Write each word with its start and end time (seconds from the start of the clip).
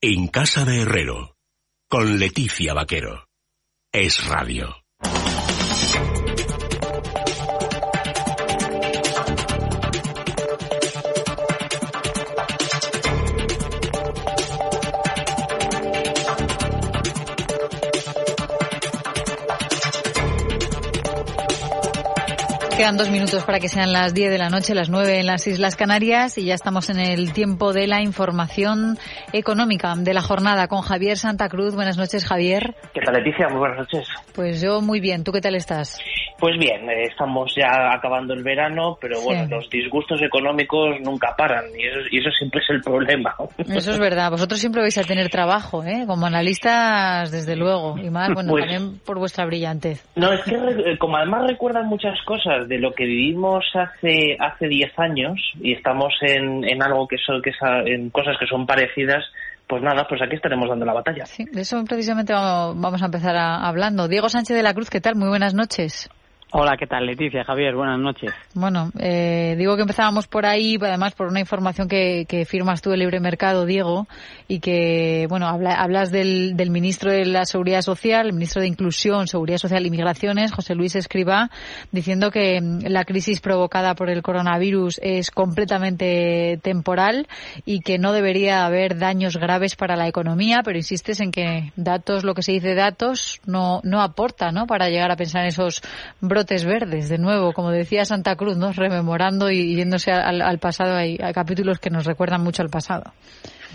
En 0.00 0.28
Casa 0.28 0.64
de 0.64 0.82
Herrero, 0.82 1.36
con 1.88 2.20
Leticia 2.20 2.72
Vaquero. 2.72 3.26
Es 3.90 4.24
Radio. 4.28 4.76
Quedan 22.78 22.96
dos 22.96 23.10
minutos 23.10 23.42
para 23.42 23.58
que 23.58 23.68
sean 23.68 23.92
las 23.92 24.14
10 24.14 24.30
de 24.30 24.38
la 24.38 24.50
noche, 24.50 24.72
las 24.72 24.88
9 24.88 25.18
en 25.18 25.26
las 25.26 25.48
Islas 25.48 25.74
Canarias 25.74 26.38
y 26.38 26.44
ya 26.44 26.54
estamos 26.54 26.88
en 26.90 27.00
el 27.00 27.32
tiempo 27.32 27.72
de 27.72 27.88
la 27.88 28.02
información 28.02 28.96
económica 29.32 29.94
de 29.96 30.14
la 30.14 30.22
jornada 30.22 30.68
con 30.68 30.80
Javier 30.82 31.16
Santa 31.16 31.48
Cruz. 31.48 31.74
Buenas 31.74 31.96
noches, 31.96 32.26
Javier. 32.26 32.74
¿Qué 32.94 33.00
tal, 33.00 33.14
Leticia? 33.14 33.48
Muy 33.48 33.58
buenas 33.58 33.78
noches. 33.78 34.08
Pues 34.34 34.60
yo 34.60 34.80
muy 34.80 35.00
bien. 35.00 35.24
¿Tú 35.24 35.32
qué 35.32 35.40
tal 35.40 35.54
estás? 35.54 35.98
Pues 36.38 36.56
bien, 36.56 36.88
eh, 36.88 37.04
estamos 37.10 37.52
ya 37.56 37.92
acabando 37.92 38.32
el 38.32 38.44
verano, 38.44 38.96
pero 39.00 39.20
bueno, 39.22 39.46
los 39.56 39.68
disgustos 39.70 40.22
económicos 40.22 41.00
nunca 41.00 41.34
paran 41.36 41.64
y 41.76 41.84
eso, 41.84 41.98
y 42.12 42.18
eso 42.18 42.30
siempre 42.30 42.60
es 42.60 42.70
el 42.70 42.80
problema. 42.80 43.34
Eso 43.58 43.90
es 43.90 43.98
verdad. 43.98 44.30
Vosotros 44.30 44.60
siempre 44.60 44.80
vais 44.82 44.96
a 44.98 45.02
tener 45.02 45.28
trabajo, 45.30 45.82
¿eh? 45.82 46.04
Como 46.06 46.26
analistas, 46.26 47.32
desde 47.32 47.56
luego. 47.56 47.98
Y 47.98 48.10
más, 48.10 48.32
bueno, 48.32 48.50
Pues- 48.52 48.66
también 48.66 48.98
por 49.04 49.18
vuestra 49.18 49.46
brillantez. 49.46 50.06
No, 50.14 50.32
es 50.32 50.40
que 50.42 50.56
re- 50.56 50.96
como 50.98 51.16
además 51.16 51.46
recuerdan 51.48 51.86
muchas 51.86 52.16
cosas 52.24 52.68
de 52.68 52.78
lo 52.78 52.92
que 52.92 53.04
vivimos 53.04 53.64
hace 53.74 54.36
hace 54.38 54.68
10 54.68 54.96
años 54.98 55.40
y 55.60 55.72
estamos 55.72 56.14
en, 56.22 56.62
en 56.68 56.82
algo 56.84 57.08
que 57.08 57.16
son 57.18 57.42
que 57.42 57.50
en 57.92 58.10
cosas 58.10 58.36
que 58.38 58.46
son 58.46 58.64
parecidas, 58.64 59.24
pues 59.66 59.82
nada, 59.82 60.06
pues 60.08 60.22
aquí 60.22 60.36
estaremos 60.36 60.68
dando 60.68 60.84
la 60.86 60.92
batalla. 60.94 61.26
Sí, 61.26 61.44
de 61.50 61.62
eso 61.62 61.82
precisamente 61.84 62.32
vamos, 62.32 62.80
vamos 62.80 63.02
a 63.02 63.06
empezar 63.06 63.34
a- 63.36 63.66
hablando. 63.66 64.06
Diego 64.06 64.28
Sánchez 64.28 64.56
de 64.56 64.62
la 64.62 64.72
Cruz, 64.74 64.88
¿qué 64.88 65.00
tal? 65.00 65.16
Muy 65.16 65.28
buenas 65.28 65.52
noches. 65.54 66.08
Hola, 66.50 66.78
¿qué 66.78 66.86
tal? 66.86 67.04
Leticia, 67.04 67.44
Javier, 67.44 67.74
buenas 67.74 67.98
noches. 68.00 68.32
Bueno, 68.54 68.90
eh, 68.98 69.54
digo 69.58 69.76
que 69.76 69.82
empezábamos 69.82 70.28
por 70.28 70.46
ahí, 70.46 70.78
además 70.80 71.12
por 71.12 71.26
una 71.26 71.40
información 71.40 71.88
que, 71.88 72.24
firmas 72.48 72.80
tú 72.80 72.88
de 72.88 72.96
Libre 72.96 73.20
Mercado, 73.20 73.66
Diego, 73.66 74.06
y 74.48 74.60
que, 74.60 75.26
bueno, 75.28 75.46
habla- 75.46 75.74
hablas 75.74 76.10
del, 76.10 76.56
del 76.56 76.70
ministro 76.70 77.12
de 77.12 77.26
la 77.26 77.44
Seguridad 77.44 77.82
Social, 77.82 78.26
el 78.28 78.32
ministro 78.32 78.62
de 78.62 78.68
Inclusión, 78.68 79.26
Seguridad 79.28 79.58
Social 79.58 79.84
y 79.84 79.90
Migraciones, 79.90 80.50
José 80.50 80.74
Luis 80.74 80.96
Escribá, 80.96 81.50
diciendo 81.92 82.30
que 82.30 82.62
mm, 82.62 82.86
la 82.86 83.04
crisis 83.04 83.40
provocada 83.40 83.94
por 83.94 84.08
el 84.08 84.22
coronavirus 84.22 85.00
es 85.02 85.30
completamente 85.30 86.58
temporal 86.62 87.28
y 87.66 87.80
que 87.80 87.98
no 87.98 88.14
debería 88.14 88.64
haber 88.64 88.96
daños 88.96 89.36
graves 89.36 89.76
para 89.76 89.96
la 89.96 90.08
economía, 90.08 90.62
pero 90.64 90.78
insistes 90.78 91.20
en 91.20 91.30
que 91.30 91.72
datos, 91.76 92.24
lo 92.24 92.32
que 92.32 92.42
se 92.42 92.52
dice 92.52 92.74
datos, 92.74 93.42
no, 93.44 93.82
no 93.84 94.00
aporta, 94.00 94.50
¿no? 94.50 94.66
Para 94.66 94.88
llegar 94.88 95.10
a 95.10 95.16
pensar 95.16 95.42
en 95.42 95.48
esos 95.48 95.82
brotes 96.22 96.37
verdes, 96.66 97.08
de 97.08 97.18
nuevo, 97.18 97.52
como 97.52 97.70
decía 97.70 98.04
Santa 98.04 98.36
Cruz, 98.36 98.56
¿no? 98.56 98.72
Rememorando 98.72 99.50
y 99.50 99.76
yéndose 99.76 100.10
al, 100.12 100.42
al 100.42 100.58
pasado, 100.58 100.94
hay, 100.96 101.18
hay 101.22 101.32
capítulos 101.32 101.78
que 101.78 101.90
nos 101.90 102.06
recuerdan 102.06 102.42
mucho 102.42 102.62
al 102.62 102.68
pasado. 102.70 103.12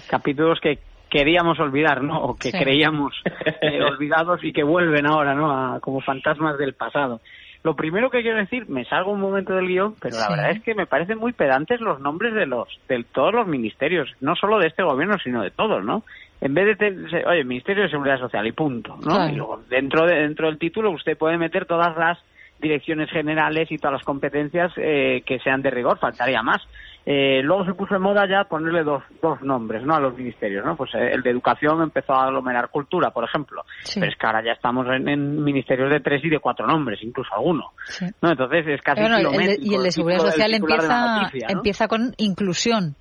Capítulos 0.10 0.60
que 0.62 0.80
queríamos 1.10 1.60
olvidar, 1.60 2.02
¿no? 2.04 2.20
O 2.24 2.36
que 2.36 2.52
Sí. 2.52 2.58
creíamos 2.58 3.14
eh, 3.62 3.82
olvidados 3.84 4.44
y 4.44 4.52
que 4.54 4.64
vuelven 4.64 5.06
ahora, 5.06 5.34
¿no? 5.34 5.52
A- 5.52 5.80
como 5.80 6.02
fantasmas 6.02 6.58
del 6.58 6.74
pasado. 6.74 7.22
Lo 7.64 7.76
primero 7.78 8.10
que 8.10 8.22
quiero 8.22 8.38
decir, 8.40 8.68
me 8.68 8.84
salgo 8.84 9.12
un 9.14 9.22
momento 9.22 9.54
del 9.54 9.68
guion, 9.68 9.96
pero 10.02 10.18
la 10.18 10.24
Sí. 10.26 10.34
verdad 10.34 10.52
es 10.52 10.62
que 10.64 10.76
me 10.76 10.86
parecen 10.86 11.18
muy 11.18 11.32
pedantes 11.32 11.80
los 11.80 12.00
nombres 12.02 12.34
de 12.34 12.46
los 12.46 12.68
de 12.90 13.06
todos 13.14 13.34
los 13.34 13.48
ministerios, 13.48 14.10
no 14.20 14.36
solo 14.36 14.60
de 14.60 14.68
este 14.68 14.84
gobierno, 14.84 15.18
sino 15.24 15.42
de 15.42 15.52
todos, 15.52 15.84
¿no? 15.84 16.04
En 16.42 16.54
vez 16.54 16.66
de, 16.66 16.76
te- 16.76 17.10
se- 17.10 17.26
oye, 17.26 17.46
Ministerio 17.46 17.84
de 17.84 17.90
Seguridad 17.90 18.20
Social 18.20 18.46
y 18.46 18.52
punto, 18.52 18.96
¿no? 18.98 19.02
Claro. 19.16 19.32
Y 19.32 19.36
luego 19.38 19.62
dentro 19.70 20.06
de, 20.06 20.16
dentro 20.16 20.48
del 20.48 20.58
título 20.60 20.92
usted 20.92 21.18
puede 21.18 21.38
meter 21.38 21.66
todas 21.66 21.96
las 21.96 22.18
direcciones 22.64 23.12
generales 23.12 23.72
y 23.72 23.78
todas 23.78 23.94
las 23.98 24.04
competencias 24.04 24.72
eh, 24.78 25.22
que 25.26 25.38
sean 25.40 25.62
de 25.62 25.70
rigor, 25.70 26.00
faltaría 26.00 26.42
más. 26.42 26.62
Eh, 27.06 27.42
luego 27.44 27.66
se 27.66 27.74
puso 27.74 27.96
en 27.96 28.02
moda 28.02 28.26
ya 28.30 28.46
ponerle 28.46 28.82
dos, 28.84 29.04
dos 29.22 29.42
nombres 29.42 29.84
¿no? 29.84 29.94
a 29.94 30.00
los 30.00 30.16
ministerios. 30.18 30.66
¿no? 30.66 30.78
Pues 30.78 30.90
eh, 30.96 31.12
el 31.14 31.22
de 31.22 31.32
Educación 31.32 31.82
empezó 31.82 32.14
a 32.14 32.24
aglomerar 32.28 32.70
Cultura, 32.70 33.12
por 33.12 33.26
ejemplo. 33.26 33.64
Sí. 33.84 34.00
Pero 34.00 34.12
es 34.12 34.18
que 34.18 34.26
ahora 34.26 34.42
ya 34.44 34.54
estamos 34.54 34.88
en, 34.88 35.10
en 35.10 35.44
ministerios 35.44 35.90
de 35.92 36.00
tres 36.00 36.24
y 36.24 36.30
de 36.30 36.40
cuatro 36.40 36.66
nombres, 36.66 37.00
incluso 37.04 37.30
alguno. 37.36 37.72
Sí. 37.84 38.06
¿no? 38.22 38.32
Entonces 38.32 38.66
es 38.68 38.82
casi 38.82 39.02
Bueno, 39.02 39.18
el 39.18 39.24
de- 39.38 39.58
y 39.60 39.76
el 39.76 39.84
de 39.84 39.92
Seguridad 39.92 40.20
Social 40.20 40.52
titular 40.54 40.82
de 40.82 40.88
la 40.88 40.94
empieza, 40.96 41.22
noticia, 41.24 41.48
¿no? 41.50 41.54
empieza 41.58 41.88
con 41.90 42.14
inclusión. 42.18 42.96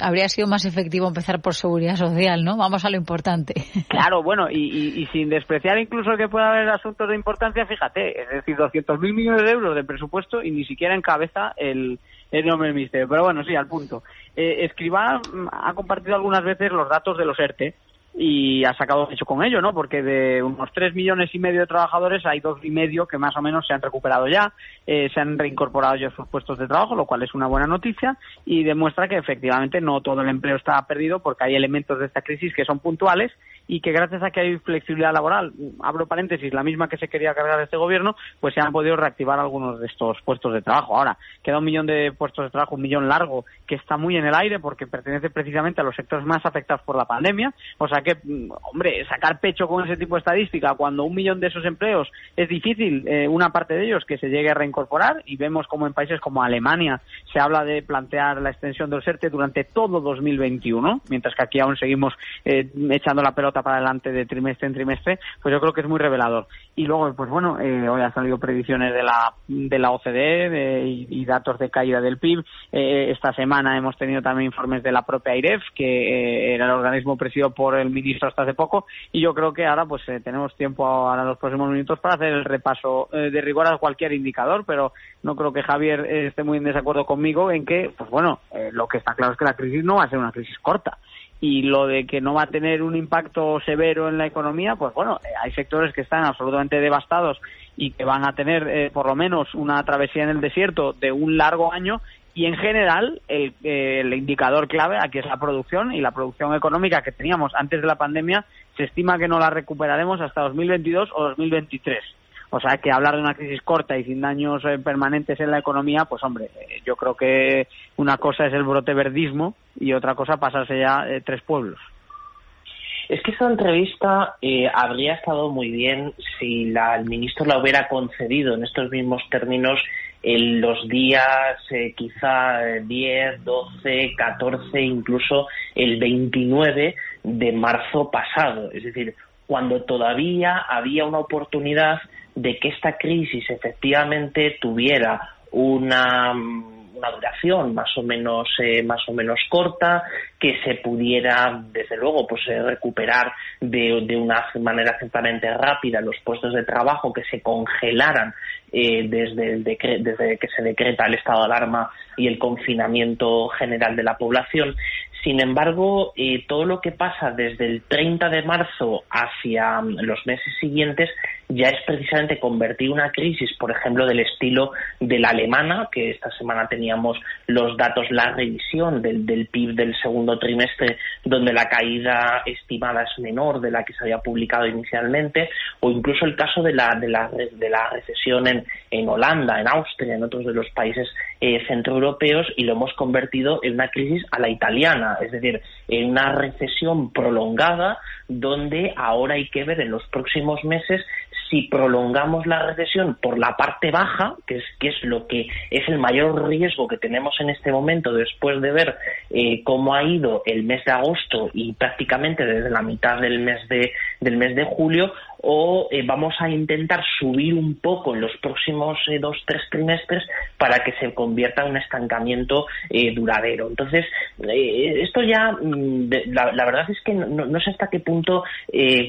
Habría 0.00 0.28
sido 0.28 0.48
más 0.48 0.64
efectivo 0.64 1.06
empezar 1.06 1.40
por 1.40 1.54
Seguridad 1.54 1.96
Social, 1.96 2.44
¿no? 2.44 2.56
Vamos 2.56 2.84
a 2.84 2.90
lo 2.90 2.96
importante. 2.96 3.54
Claro, 3.88 4.22
bueno, 4.22 4.48
y, 4.50 5.06
sin 5.12 5.28
despreciar 5.28 5.78
incluso 5.78 6.16
que 6.16 6.28
pueda 6.28 6.50
haber 6.50 6.68
asuntos 6.68 7.08
de 7.08 7.16
importancia, 7.16 7.66
fíjate, 7.66 8.22
es 8.22 8.28
decir, 8.28 8.56
200.000 8.56 8.98
millones 9.12 9.42
de 9.42 9.50
euros 9.50 9.74
de 9.74 9.82
presupuesto 9.82 10.42
y 10.42 10.50
ni 10.50 10.64
siquiera 10.64 10.94
encabeza 10.94 11.52
el, 11.56 11.98
el 12.30 12.46
nombre 12.46 12.68
del 12.68 12.76
ministerio. 12.76 13.08
Pero 13.08 13.24
bueno, 13.24 13.42
sí, 13.44 13.56
al 13.56 13.66
punto. 13.66 14.02
Eh, 14.36 14.64
Escribá 14.66 15.18
mm, 15.18 15.48
ha 15.50 15.74
compartido 15.74 16.14
algunas 16.14 16.44
veces 16.44 16.70
los 16.70 16.88
datos 16.88 17.16
de 17.18 17.24
los 17.24 17.38
ERTE 17.38 17.74
y 18.14 18.64
ha 18.64 18.74
sacado 18.74 19.08
hecho 19.10 19.24
con 19.24 19.44
ello, 19.44 19.60
¿no? 19.60 19.72
Porque 19.72 20.02
de 20.02 20.42
unos 20.42 20.70
3 20.72 20.94
millones 20.94 21.30
y 21.34 21.38
medio 21.38 21.60
de 21.60 21.66
trabajadores 21.66 22.26
hay 22.26 22.40
dos 22.40 22.58
y 22.64 22.70
medio 22.70 23.06
que 23.06 23.18
más 23.18 23.36
o 23.36 23.42
menos 23.42 23.66
se 23.66 23.74
han 23.74 23.82
recuperado 23.82 24.26
ya, 24.26 24.52
eh, 24.86 25.08
se 25.14 25.20
han 25.20 25.38
reincorporado 25.38 25.96
ya 25.96 26.08
a 26.08 26.16
sus 26.16 26.26
puestos 26.26 26.58
de 26.58 26.66
trabajo, 26.66 26.96
lo 26.96 27.06
cual 27.06 27.22
es 27.22 27.34
una 27.34 27.46
buena 27.46 27.66
noticia 27.66 28.18
y 28.44 28.64
demuestra 28.64 29.08
que 29.08 29.16
efectivamente 29.16 29.80
no 29.80 30.00
todo 30.00 30.22
el 30.22 30.28
empleo 30.28 30.56
está 30.56 30.84
perdido 30.86 31.20
porque 31.20 31.44
hay 31.44 31.54
elementos 31.54 31.98
de 31.98 32.06
esta 32.06 32.22
crisis 32.22 32.54
que 32.54 32.64
son 32.64 32.80
puntuales 32.80 33.30
y 33.68 33.80
que 33.80 33.92
gracias 33.92 34.22
a 34.22 34.30
que 34.30 34.40
hay 34.40 34.58
flexibilidad 34.58 35.12
laboral, 35.12 35.52
abro 35.80 36.06
paréntesis, 36.06 36.52
la 36.52 36.64
misma 36.64 36.88
que 36.88 36.96
se 36.96 37.08
quería 37.08 37.34
cargar 37.34 37.60
este 37.60 37.76
gobierno, 37.76 38.16
pues 38.40 38.54
se 38.54 38.60
han 38.60 38.72
podido 38.72 38.96
reactivar 38.96 39.38
algunos 39.38 39.78
de 39.78 39.86
estos 39.86 40.20
puestos 40.22 40.54
de 40.54 40.62
trabajo. 40.62 40.96
Ahora, 40.96 41.18
queda 41.42 41.58
un 41.58 41.64
millón 41.64 41.86
de 41.86 42.12
puestos 42.16 42.46
de 42.46 42.50
trabajo, 42.50 42.74
un 42.76 42.82
millón 42.82 43.08
largo, 43.08 43.44
que 43.66 43.74
está 43.74 43.98
muy 43.98 44.16
en 44.16 44.26
el 44.26 44.34
aire 44.34 44.58
porque 44.58 44.86
pertenece 44.86 45.30
precisamente 45.30 45.82
a 45.82 45.84
los 45.84 45.94
sectores 45.94 46.24
más 46.26 46.44
afectados 46.44 46.82
por 46.82 46.96
la 46.96 47.04
pandemia. 47.04 47.52
O 47.76 47.86
sea 47.86 48.00
que, 48.00 48.16
mm, 48.22 48.50
hombre, 48.72 49.04
sacar 49.06 49.38
pecho 49.38 49.68
con 49.68 49.84
ese 49.84 49.98
tipo 49.98 50.14
de 50.14 50.20
estadística 50.20 50.74
cuando 50.74 51.04
un 51.04 51.14
millón 51.14 51.38
de 51.38 51.48
esos 51.48 51.64
empleos 51.66 52.10
es 52.36 52.48
difícil, 52.48 53.06
eh, 53.06 53.28
una 53.28 53.50
parte 53.50 53.74
de 53.74 53.84
ellos 53.84 54.04
que 54.06 54.16
se 54.16 54.28
llegue 54.28 54.50
a 54.50 54.54
reincorporar 54.54 55.22
y 55.26 55.36
vemos 55.36 55.66
como 55.66 55.86
en 55.86 55.92
países 55.92 56.20
como 56.20 56.42
Alemania 56.42 57.02
se 57.32 57.38
habla 57.38 57.64
de 57.64 57.82
plantear 57.82 58.40
la 58.40 58.50
extensión 58.50 58.88
del 58.88 59.02
SERTE 59.02 59.28
durante 59.28 59.64
todo 59.64 60.00
2021, 60.00 61.02
mientras 61.10 61.34
que 61.34 61.42
aquí 61.42 61.60
aún 61.60 61.76
seguimos 61.76 62.14
eh, 62.44 62.68
echando 62.90 63.22
la 63.22 63.34
pelota 63.34 63.57
para 63.62 63.76
adelante 63.76 64.12
de 64.12 64.26
trimestre 64.26 64.66
en 64.66 64.74
trimestre, 64.74 65.18
pues 65.42 65.52
yo 65.52 65.60
creo 65.60 65.72
que 65.72 65.80
es 65.80 65.88
muy 65.88 65.98
revelador. 65.98 66.46
Y 66.76 66.86
luego, 66.86 67.12
pues 67.14 67.28
bueno, 67.30 67.58
eh, 67.60 67.88
hoy 67.88 68.00
han 68.00 68.14
salido 68.14 68.38
predicciones 68.38 68.92
de 68.94 69.02
la, 69.02 69.32
de 69.48 69.78
la 69.78 69.90
OCDE 69.90 70.50
de- 70.50 71.06
y, 71.10 71.24
datos 71.24 71.58
de 71.58 71.68
caída 71.68 72.00
del 72.00 72.18
PIB. 72.18 72.42
Eh, 72.72 73.10
esta 73.10 73.32
semana 73.34 73.76
hemos 73.76 73.96
tenido 73.98 74.22
también 74.22 74.46
informes 74.46 74.82
de 74.82 74.92
la 74.92 75.02
propia 75.02 75.32
AIREF, 75.32 75.62
que 75.74 75.84
eh, 75.84 76.54
era 76.54 76.64
el 76.66 76.70
organismo 76.70 77.16
presidido 77.16 77.50
por 77.50 77.76
el 77.78 77.90
ministro 77.90 78.28
hasta 78.28 78.42
hace 78.42 78.54
poco, 78.54 78.86
y 79.12 79.20
yo 79.20 79.34
creo 79.34 79.52
que 79.52 79.66
ahora 79.66 79.84
pues 79.84 80.02
eh, 80.08 80.20
tenemos 80.20 80.56
tiempo 80.56 80.86
ahora 80.86 81.22
en 81.22 81.28
los 81.28 81.38
próximos 81.38 81.70
minutos 81.70 81.98
para 82.00 82.14
hacer 82.14 82.28
el 82.32 82.44
repaso 82.44 83.08
eh, 83.12 83.30
de 83.30 83.40
rigor 83.40 83.66
a 83.66 83.76
cualquier 83.78 84.12
indicador, 84.12 84.64
pero 84.66 84.92
no 85.22 85.36
creo 85.36 85.52
que 85.52 85.62
Javier 85.62 86.06
esté 86.06 86.44
muy 86.44 86.58
en 86.58 86.64
desacuerdo 86.64 87.04
conmigo 87.04 87.50
en 87.50 87.66
que, 87.66 87.90
pues 87.96 88.08
bueno, 88.08 88.40
eh, 88.54 88.70
lo 88.72 88.86
que 88.88 88.98
está 88.98 89.14
claro 89.14 89.32
es 89.32 89.38
que 89.38 89.44
la 89.44 89.54
crisis 89.56 89.84
no 89.84 89.96
va 89.96 90.04
a 90.04 90.08
ser 90.10 90.18
una 90.18 90.32
crisis 90.32 90.58
corta 90.60 90.98
y 91.40 91.62
lo 91.62 91.86
de 91.86 92.06
que 92.06 92.20
no 92.20 92.34
va 92.34 92.42
a 92.42 92.46
tener 92.48 92.82
un 92.82 92.96
impacto 92.96 93.60
severo 93.64 94.08
en 94.08 94.18
la 94.18 94.26
economía, 94.26 94.76
pues 94.76 94.92
bueno, 94.94 95.20
eh, 95.22 95.28
hay 95.42 95.52
sectores 95.52 95.94
que 95.94 96.00
están 96.00 96.24
absolutamente 96.24 96.80
devastados 96.80 97.40
y 97.76 97.92
que 97.92 98.04
van 98.04 98.26
a 98.26 98.34
tener 98.34 98.66
eh, 98.66 98.90
por 98.92 99.06
lo 99.06 99.14
menos 99.14 99.54
una 99.54 99.82
travesía 99.84 100.24
en 100.24 100.30
el 100.30 100.40
desierto 100.40 100.94
de 100.94 101.12
un 101.12 101.36
largo 101.36 101.72
año 101.72 102.00
y 102.34 102.46
en 102.46 102.56
general 102.56 103.20
el, 103.28 103.54
eh, 103.62 104.00
el 104.00 104.14
indicador 104.14 104.66
clave 104.66 104.98
aquí 105.00 105.18
es 105.18 105.26
la 105.26 105.38
producción 105.38 105.92
y 105.92 106.00
la 106.00 106.10
producción 106.10 106.54
económica 106.54 107.02
que 107.02 107.12
teníamos 107.12 107.54
antes 107.54 107.80
de 107.80 107.86
la 107.86 107.96
pandemia 107.96 108.44
se 108.76 108.84
estima 108.84 109.18
que 109.18 109.28
no 109.28 109.38
la 109.38 109.50
recuperaremos 109.50 110.20
hasta 110.20 110.42
2022 110.42 111.10
o 111.14 111.28
2023. 111.28 111.98
O 112.50 112.60
sea 112.60 112.78
que 112.78 112.90
hablar 112.90 113.16
de 113.16 113.22
una 113.22 113.34
crisis 113.34 113.60
corta 113.62 113.98
y 113.98 114.04
sin 114.04 114.20
daños 114.20 114.64
eh, 114.64 114.78
permanentes 114.78 115.38
en 115.40 115.50
la 115.50 115.58
economía, 115.58 116.06
pues 116.06 116.22
hombre, 116.24 116.46
eh, 116.46 116.80
yo 116.84 116.96
creo 116.96 117.14
que 117.14 117.68
una 117.96 118.16
cosa 118.16 118.46
es 118.46 118.54
el 118.54 118.64
brote 118.64 118.94
verdismo 118.94 119.54
y 119.78 119.92
otra 119.92 120.14
cosa 120.14 120.38
pasarse 120.38 120.78
ya 120.78 121.06
eh, 121.08 121.20
tres 121.24 121.42
pueblos. 121.42 121.78
Es 123.08 123.22
que 123.22 123.30
esta 123.30 123.46
entrevista 123.46 124.36
eh, 124.42 124.70
habría 124.72 125.14
estado 125.14 125.48
muy 125.48 125.70
bien 125.70 126.12
si 126.38 126.66
la, 126.66 126.96
el 126.96 127.06
ministro 127.06 127.46
la 127.46 127.58
hubiera 127.58 127.88
concedido 127.88 128.54
en 128.54 128.64
estos 128.64 128.90
mismos 128.90 129.22
términos 129.30 129.80
en 130.22 130.60
los 130.60 130.86
días 130.88 131.56
eh, 131.70 131.94
quizá 131.96 132.68
eh, 132.68 132.82
10, 132.84 133.44
12, 133.44 134.12
14, 134.14 134.80
incluso 134.82 135.46
el 135.74 135.98
29 135.98 136.94
de 137.22 137.52
marzo 137.52 138.10
pasado. 138.10 138.70
Es 138.72 138.84
decir, 138.84 139.14
cuando 139.46 139.84
todavía 139.84 140.58
había 140.68 141.06
una 141.06 141.20
oportunidad 141.20 142.00
de 142.40 142.58
que 142.58 142.68
esta 142.68 142.96
crisis 142.96 143.44
efectivamente 143.50 144.58
tuviera 144.60 145.20
una, 145.50 146.32
una 146.32 147.10
duración 147.10 147.74
más 147.74 147.90
o 147.96 148.02
menos 148.02 148.48
eh, 148.60 148.82
más 148.82 149.00
o 149.08 149.12
menos 149.12 149.40
corta, 149.48 150.04
que 150.38 150.60
se 150.64 150.76
pudiera 150.76 151.60
desde 151.72 151.96
luego 151.96 152.26
pues 152.26 152.42
eh, 152.48 152.62
recuperar 152.62 153.32
de, 153.60 154.04
de, 154.06 154.16
una 154.16 154.44
manera 154.60 154.96
ciertamente 154.98 155.52
rápida 155.52 156.00
los 156.00 156.16
puestos 156.22 156.54
de 156.54 156.64
trabajo 156.64 157.12
que 157.12 157.24
se 157.24 157.40
congelaran 157.40 158.34
desde, 158.70 159.54
el 159.54 159.64
desde 159.64 160.36
que 160.36 160.48
se 160.54 160.62
decreta 160.62 161.06
el 161.06 161.14
estado 161.14 161.40
de 161.40 161.46
alarma 161.46 161.90
y 162.18 162.26
el 162.26 162.38
confinamiento 162.38 163.48
general 163.48 163.96
de 163.96 164.02
la 164.02 164.18
población. 164.18 164.76
Sin 165.24 165.40
embargo, 165.40 166.12
todo 166.46 166.64
lo 166.64 166.80
que 166.80 166.92
pasa 166.92 167.32
desde 167.32 167.66
el 167.66 167.82
30 167.82 168.28
de 168.28 168.42
marzo 168.42 169.02
hacia 169.10 169.80
mm, 169.80 170.00
los 170.00 170.24
meses 170.26 170.52
siguientes 170.60 171.10
ya 171.48 171.70
es 171.70 171.82
precisamente 171.86 172.38
convertir 172.38 172.90
una 172.90 173.10
crisis, 173.10 173.50
por 173.58 173.70
ejemplo, 173.70 174.06
del 174.06 174.20
estilo 174.20 174.72
de 175.00 175.18
la 175.18 175.30
alemana, 175.30 175.88
que 175.90 176.10
esta 176.10 176.30
semana 176.32 176.68
teníamos 176.68 177.18
los 177.46 177.76
datos, 177.76 178.04
la 178.10 178.32
revisión 178.32 179.00
del, 179.00 179.24
del 179.24 179.46
PIB 179.46 179.74
del 179.74 179.96
segundo 180.00 180.38
trimestre, 180.38 180.98
donde 181.24 181.52
la 181.52 181.68
caída 181.68 182.42
estimada 182.44 183.02
es 183.02 183.18
menor 183.18 183.60
de 183.60 183.70
la 183.70 183.84
que 183.84 183.94
se 183.94 184.04
había 184.04 184.18
publicado 184.18 184.66
inicialmente, 184.66 185.48
o 185.80 185.90
incluso 185.90 186.26
el 186.26 186.36
caso 186.36 186.62
de 186.62 186.74
la, 186.74 186.94
de 187.00 187.08
la, 187.08 187.30
de 187.30 187.70
la 187.70 187.88
recesión 187.90 188.46
en, 188.46 188.66
en 188.90 189.08
Holanda, 189.08 189.58
en 189.60 189.68
Austria, 189.68 190.16
en 190.16 190.24
otros 190.24 190.44
de 190.44 190.52
los 190.52 190.68
países 190.70 191.08
eh, 191.40 191.64
centroeuropeos, 191.66 192.46
y 192.56 192.64
lo 192.64 192.74
hemos 192.74 192.92
convertido 192.92 193.60
en 193.62 193.74
una 193.74 193.88
crisis 193.88 194.22
a 194.32 194.38
la 194.38 194.50
italiana, 194.50 195.07
es 195.20 195.32
decir, 195.32 195.60
en 195.88 196.10
una 196.10 196.32
recesión 196.32 197.12
prolongada, 197.12 197.98
donde 198.28 198.92
ahora 198.96 199.34
hay 199.34 199.48
que 199.48 199.64
ver 199.64 199.80
en 199.80 199.90
los 199.90 200.06
próximos 200.08 200.62
meses 200.64 201.02
si 201.50 201.62
prolongamos 201.62 202.46
la 202.46 202.66
recesión 202.66 203.16
por 203.20 203.38
la 203.38 203.56
parte 203.56 203.90
baja, 203.90 204.34
que 204.46 204.56
es, 204.56 204.64
que 204.78 204.88
es 204.88 205.02
lo 205.02 205.26
que 205.26 205.48
es 205.70 205.88
el 205.88 205.98
mayor 205.98 206.46
riesgo 206.48 206.88
que 206.88 206.98
tenemos 206.98 207.34
en 207.40 207.50
este 207.50 207.72
momento 207.72 208.12
después 208.12 208.60
de 208.60 208.72
ver 208.72 208.96
eh, 209.30 209.62
cómo 209.64 209.94
ha 209.94 210.02
ido 210.02 210.42
el 210.44 210.64
mes 210.64 210.84
de 210.84 210.92
agosto 210.92 211.50
y 211.54 211.72
prácticamente 211.72 212.44
desde 212.44 212.70
la 212.70 212.82
mitad 212.82 213.20
del 213.20 213.38
mes 213.40 213.66
de, 213.68 213.92
del 214.20 214.36
mes 214.36 214.54
de 214.54 214.64
julio, 214.64 215.12
o 215.40 215.88
eh, 215.90 216.02
vamos 216.04 216.34
a 216.40 216.48
intentar 216.48 217.02
subir 217.18 217.54
un 217.54 217.76
poco 217.76 218.14
en 218.14 218.20
los 218.20 218.36
próximos 218.38 218.98
eh, 219.08 219.18
dos, 219.18 219.36
tres 219.46 219.62
trimestres 219.70 220.24
para 220.56 220.80
que 220.80 220.92
se 220.94 221.14
convierta 221.14 221.62
en 221.62 221.70
un 221.70 221.76
estancamiento 221.76 222.66
eh, 222.90 223.14
duradero. 223.14 223.68
Entonces, 223.68 224.04
esto 224.40 225.22
ya, 225.22 225.52
mm, 225.52 226.10
la, 226.32 226.64
verdad 226.64 226.90
es 226.90 227.00
que 227.02 227.14
no, 227.14 227.60
sé 227.60 227.70
hasta 227.70 227.88
qué 227.88 228.00
punto 228.00 228.44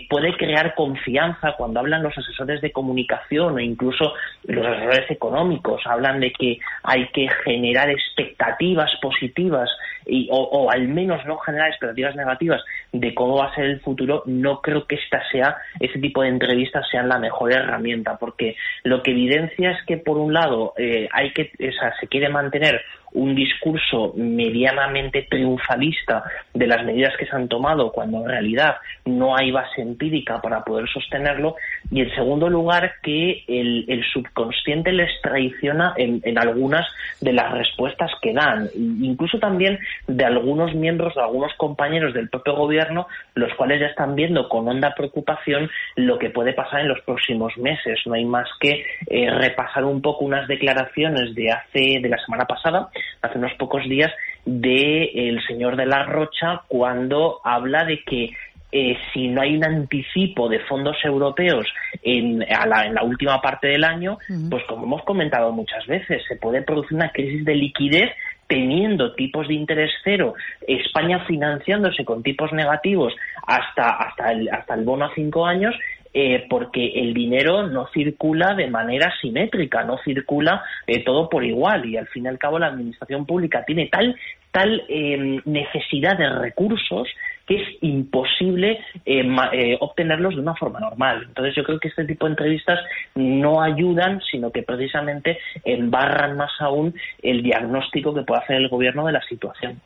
puede 0.09 0.35
crear 0.38 0.75
confianza 0.75 1.53
cuando 1.57 1.79
hablan 1.79 2.03
los 2.03 2.17
asesores 2.17 2.62
de 2.62 2.71
comunicación 2.71 3.55
o 3.55 3.59
incluso 3.59 4.13
los 4.45 4.65
asesores 4.65 5.09
económicos, 5.12 5.81
hablan 5.85 6.19
de 6.19 6.31
que 6.31 6.59
hay 6.83 7.07
que 7.09 7.27
generar 7.44 7.89
expectativas 7.89 8.91
positivas 9.01 9.69
y, 10.05 10.27
o, 10.31 10.69
al 10.71 10.88
menos 10.88 11.25
no 11.25 11.38
generar 11.38 11.69
expectativas 11.69 12.15
negativas 12.15 12.62
de 12.91 13.13
cómo 13.13 13.38
va 13.38 13.47
a 13.47 13.56
ser 13.56 13.65
el 13.65 13.80
futuro, 13.81 14.24
no 14.25 14.62
creo 14.62 14.86
que 14.86 14.95
esta 14.95 15.21
sea, 15.31 15.57
ese 15.80 16.00
tipo 16.00 16.21
de 16.21 16.30
entrevistas 16.30 16.88
sean 16.89 17.07
la 17.07 17.19
mejor 17.19 17.53
herramienta, 17.53 18.18
porque 18.18 18.56
lo 18.83 19.03
que 19.03 19.12
evidencia 19.12 19.71
es 19.71 19.86
que, 19.86 19.97
por 19.97 20.18
un 20.18 20.33
lado, 20.33 20.74
eh, 20.77 21.07
hay 21.12 21.31
que, 21.31 21.51
o 21.59 22.00
se 22.00 22.07
quiere 22.07 22.30
mantener 22.30 22.81
un 23.13 23.35
discurso 23.35 24.13
medianamente 24.15 25.27
triunfalista 25.29 26.23
de 26.53 26.67
las 26.67 26.83
medidas 26.85 27.15
que 27.17 27.25
se 27.25 27.35
han 27.35 27.47
tomado 27.47 27.91
cuando 27.91 28.19
en 28.21 28.29
realidad 28.29 28.75
no 29.06 29.35
hay 29.35 29.51
base 29.51 29.81
empírica 29.81 30.41
para 30.41 30.63
poder 30.63 30.88
sostenerlo 30.89 31.56
y 31.91 32.01
en 32.01 32.13
segundo 32.15 32.50
lugar 32.50 32.94
que 33.01 33.44
el, 33.47 34.03
subconsciente 34.13 34.91
les 34.91 35.09
traiciona 35.21 35.94
en, 35.97 36.38
algunas 36.38 36.85
de 37.21 37.33
las 37.33 37.51
respuestas 37.51 38.11
que 38.21 38.33
dan. 38.33 38.69
Incluso 38.75 39.39
también 39.39 39.77
de 40.07 40.25
algunos 40.25 40.73
miembros 40.73 41.15
de 41.15 41.21
algunos 41.21 41.53
compañeros 41.55 42.13
del 42.13 42.29
propio 42.29 42.55
gobierno 42.55 43.07
los 43.35 43.53
cuales 43.55 43.79
ya 43.79 43.88
están 43.88 44.15
viendo 44.15 44.47
con 44.50 44.67
honda 44.67 44.94
preocupación 44.95 45.69
lo 45.95 46.17
que 46.17 46.29
puede 46.29 46.53
pasar 46.53 46.81
en 46.81 46.88
los 46.88 47.01
próximos 47.01 47.57
meses. 47.57 48.00
No 48.05 48.13
hay 48.13 48.25
más 48.25 48.47
que 48.59 48.85
eh, 49.07 49.29
repasar 49.29 49.85
un 49.85 50.01
poco 50.01 50.25
unas 50.25 50.47
declaraciones 50.47 51.35
de 51.35 51.51
hace 51.51 52.00
de 52.01 52.09
la 52.09 52.17
semana 52.17 52.45
pasada 52.45 52.89
hace 53.22 53.38
unos 53.38 53.54
pocos 53.54 53.84
días 53.84 54.12
de 54.46 55.12
el 55.13 55.46
señor 55.46 55.75
de 55.75 55.86
la 55.86 56.04
Rocha 56.04 56.62
cuando 56.68 57.40
habla 57.44 57.84
de 57.84 58.04
que 58.04 58.31
eh, 58.72 58.98
si 59.13 59.28
no 59.28 59.42
hay 59.42 59.56
un 59.56 59.63
anticipo 59.63 60.48
de 60.48 60.60
fondos 60.60 60.96
europeos 61.04 61.66
en, 62.04 62.40
la, 62.40 62.86
en 62.86 62.94
la 62.94 63.04
última 63.04 63.42
parte 63.42 63.68
del 63.68 63.84
año, 63.84 64.19
pues 64.50 64.63
como 64.66 64.86
hemos 64.86 65.04
comentado 65.04 65.51
muchas 65.51 65.86
veces, 65.88 66.22
se 66.28 66.36
puede 66.36 66.62
producir 66.62 66.96
una 66.96 67.12
crisis 67.12 67.44
de 67.46 67.56
liquidez 67.56 68.12
teniendo 68.48 69.13
tipos 69.13 69.48
de 69.48 69.54
interés 69.54 69.92
cero, 70.04 70.34
España 70.68 71.24
financiándose 71.25 72.04
con 72.04 72.24
tipos 72.24 72.51
negativos 72.51 73.13
hasta, 73.46 73.90
hasta, 73.90 74.31
el, 74.31 74.50
hasta 74.50 74.74
el 74.74 74.84
bono 74.84 75.06
a 75.06 75.13
cinco 75.13 75.46
años 75.46 75.75
eh, 76.13 76.47
porque 76.50 76.88
el 76.95 77.13
dinero 77.13 77.67
no 77.67 77.88
circula 77.94 78.56
de 78.56 78.67
manera 78.67 79.13
simétrica, 79.21 79.83
no 79.83 79.97
circula 80.00 80.63
eh, 80.88 81.03
todo 81.03 81.29
por 81.29 81.44
igual 81.44 81.85
y 81.85 81.97
al 81.97 82.07
fin 82.07 82.25
y 82.25 82.27
al 82.27 82.39
cabo 82.39 82.57
la 82.57 82.67
administración 82.67 83.25
pública 83.25 83.63
tiene 83.65 83.88
tal 83.88 84.15
tal 84.51 84.83
em, 84.88 85.41
necesidad 85.45 86.17
de 86.17 86.29
recursos 86.29 87.07
que 87.45 87.61
es 87.61 87.67
imposible 87.81 88.79
em, 89.06 89.35
eh, 89.53 89.77
obtenerlos 89.79 90.35
de 90.35 90.41
una 90.41 90.56
forma 90.56 90.79
normal. 90.79 91.25
Entonces 91.27 91.56
yo 91.56 91.63
creo 91.63 91.79
que 91.79 91.88
este 91.88 92.06
tipo 92.06 92.25
de 92.25 92.31
entrevistas 92.31 92.79
no 93.15 93.62
ayudan, 93.62 94.21
sino 94.31 94.51
que 94.51 94.63
precisamente 94.63 95.39
embarran 95.63 96.38
más 96.38 96.51
aún 96.59 96.94
el 97.21 97.41
diagnóstico 97.41 98.13
que 98.13 98.21
puede 98.21 98.41
hacer 98.41 98.57
el 98.57 98.69
gobierno 98.69 99.05
de 99.05 99.13
la 99.13 99.21
situación. 99.21 99.81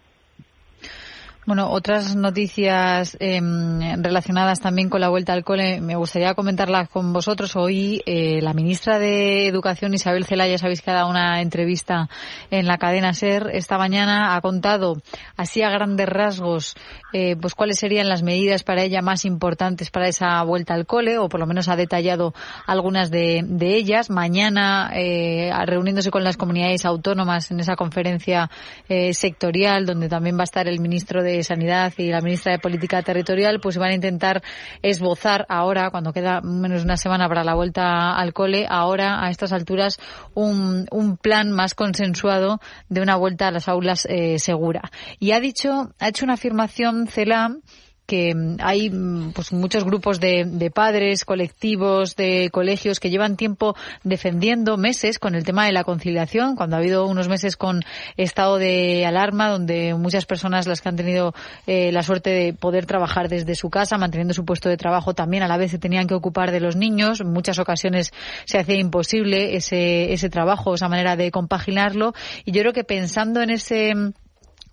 Bueno, 1.45 1.69
otras 1.71 2.15
noticias 2.15 3.17
em, 3.19 4.01
relacionadas 4.01 4.61
también 4.61 4.89
con 4.89 5.01
la 5.01 5.09
vuelta 5.09 5.33
al 5.33 5.43
cole, 5.43 5.81
me 5.81 5.97
gustaría 5.97 6.35
comentarlas 6.35 6.87
con 6.87 7.11
vosotros. 7.11 7.57
Hoy 7.57 8.01
eh, 8.05 8.39
la 8.41 8.53
ministra 8.53 8.97
de 8.97 9.45
Educación, 9.45 9.93
Isabel 9.93 10.23
Celaya, 10.23 10.57
sabéis 10.57 10.81
que 10.81 10.91
ha 10.91 10.93
dado 10.93 11.09
una 11.09 11.41
entrevista 11.41 12.07
en 12.49 12.65
la 12.65 12.77
cadena 12.77 13.13
SER 13.13 13.49
esta 13.51 13.77
mañana, 13.77 14.37
ha 14.37 14.41
contado 14.41 15.01
así 15.35 15.61
a 15.61 15.69
grandes 15.69 16.07
rasgos 16.07 16.77
eh, 17.11 17.35
pues 17.35 17.55
cuáles 17.55 17.77
serían 17.77 18.07
las 18.07 18.23
medidas 18.23 18.63
para 18.63 18.81
ella 18.81 19.01
más 19.01 19.25
importantes 19.25 19.91
para 19.91 20.07
esa 20.07 20.41
vuelta 20.43 20.73
al 20.73 20.85
cole, 20.85 21.17
o 21.17 21.27
por 21.27 21.41
lo 21.41 21.45
menos 21.45 21.67
ha 21.67 21.75
detallado 21.75 22.33
algunas 22.65 23.11
de, 23.11 23.43
de 23.45 23.75
ellas. 23.75 24.09
Mañana, 24.09 24.91
eh, 24.95 25.51
reuniéndose 25.65 26.09
con 26.09 26.23
las 26.23 26.37
comunidades 26.37 26.85
autónomas 26.85 27.51
en 27.51 27.59
esa 27.59 27.75
conferencia 27.75 28.49
eh, 28.87 29.13
sectorial, 29.13 29.85
donde 29.85 30.07
también 30.07 30.37
va 30.37 30.41
a 30.41 30.45
estar 30.45 30.69
el 30.69 30.79
ministro 30.79 31.21
de 31.21 31.32
Sanidad 31.41 31.93
y 31.97 32.09
la 32.09 32.21
ministra 32.21 32.51
de 32.51 32.59
Política 32.59 33.01
Territorial, 33.01 33.59
pues 33.59 33.77
van 33.77 33.91
a 33.91 33.95
intentar 33.95 34.43
esbozar 34.81 35.45
ahora, 35.49 35.89
cuando 35.89 36.13
queda 36.13 36.41
menos 36.41 36.81
de 36.81 36.85
una 36.85 36.97
semana 36.97 37.27
para 37.27 37.43
la 37.43 37.55
vuelta 37.55 38.15
al 38.15 38.33
cole, 38.33 38.67
ahora 38.69 39.25
a 39.25 39.31
estas 39.31 39.53
alturas 39.53 39.99
un, 40.35 40.85
un 40.91 41.17
plan 41.17 41.51
más 41.51 41.73
consensuado 41.73 42.59
de 42.89 43.01
una 43.01 43.15
vuelta 43.15 43.47
a 43.47 43.51
las 43.51 43.67
aulas 43.67 44.05
eh, 44.09 44.37
segura. 44.37 44.91
Y 45.19 45.31
ha 45.31 45.39
dicho, 45.39 45.93
ha 45.99 46.09
hecho 46.09 46.25
una 46.25 46.33
afirmación 46.33 47.07
CELAM 47.07 47.61
que 48.05 48.33
mm, 48.35 48.57
hay 48.59 48.89
mm, 48.89 49.31
pues 49.33 49.53
muchos 49.53 49.83
grupos 49.83 50.19
de, 50.19 50.45
de, 50.45 50.71
padres, 50.71 51.25
colectivos, 51.25 52.15
de 52.15 52.49
colegios 52.51 52.99
que 52.99 53.09
llevan 53.09 53.37
tiempo 53.37 53.75
defendiendo 54.03 54.77
meses 54.77 55.19
con 55.19 55.35
el 55.35 55.43
tema 55.43 55.65
de 55.65 55.71
la 55.71 55.83
conciliación, 55.83 56.55
cuando 56.55 56.75
ha 56.75 56.79
habido 56.79 57.07
unos 57.07 57.27
meses 57.27 57.57
con 57.57 57.81
estado 58.17 58.57
de 58.57 59.05
alarma, 59.05 59.49
donde 59.49 59.93
muchas 59.95 60.25
personas, 60.25 60.67
las 60.67 60.81
que 60.81 60.89
han 60.89 60.95
tenido 60.95 61.33
eh, 61.67 61.91
la 61.91 62.03
suerte 62.03 62.29
de 62.29 62.53
poder 62.53 62.85
trabajar 62.85 63.29
desde 63.29 63.55
su 63.55 63.69
casa, 63.69 63.97
manteniendo 63.97 64.33
su 64.33 64.45
puesto 64.45 64.69
de 64.69 64.77
trabajo, 64.77 65.13
también 65.13 65.43
a 65.43 65.47
la 65.47 65.57
vez 65.57 65.71
se 65.71 65.79
tenían 65.79 66.07
que 66.07 66.15
ocupar 66.15 66.51
de 66.51 66.59
los 66.59 66.75
niños. 66.75 67.21
En 67.21 67.31
muchas 67.31 67.59
ocasiones 67.59 68.11
se 68.45 68.59
hacía 68.59 68.77
imposible 68.77 69.55
ese, 69.55 70.13
ese 70.13 70.29
trabajo, 70.29 70.75
esa 70.75 70.89
manera 70.89 71.15
de 71.15 71.31
compaginarlo. 71.31 72.13
Y 72.45 72.51
yo 72.51 72.61
creo 72.61 72.73
que 72.73 72.83
pensando 72.83 73.41
en 73.41 73.49
ese 73.49 73.93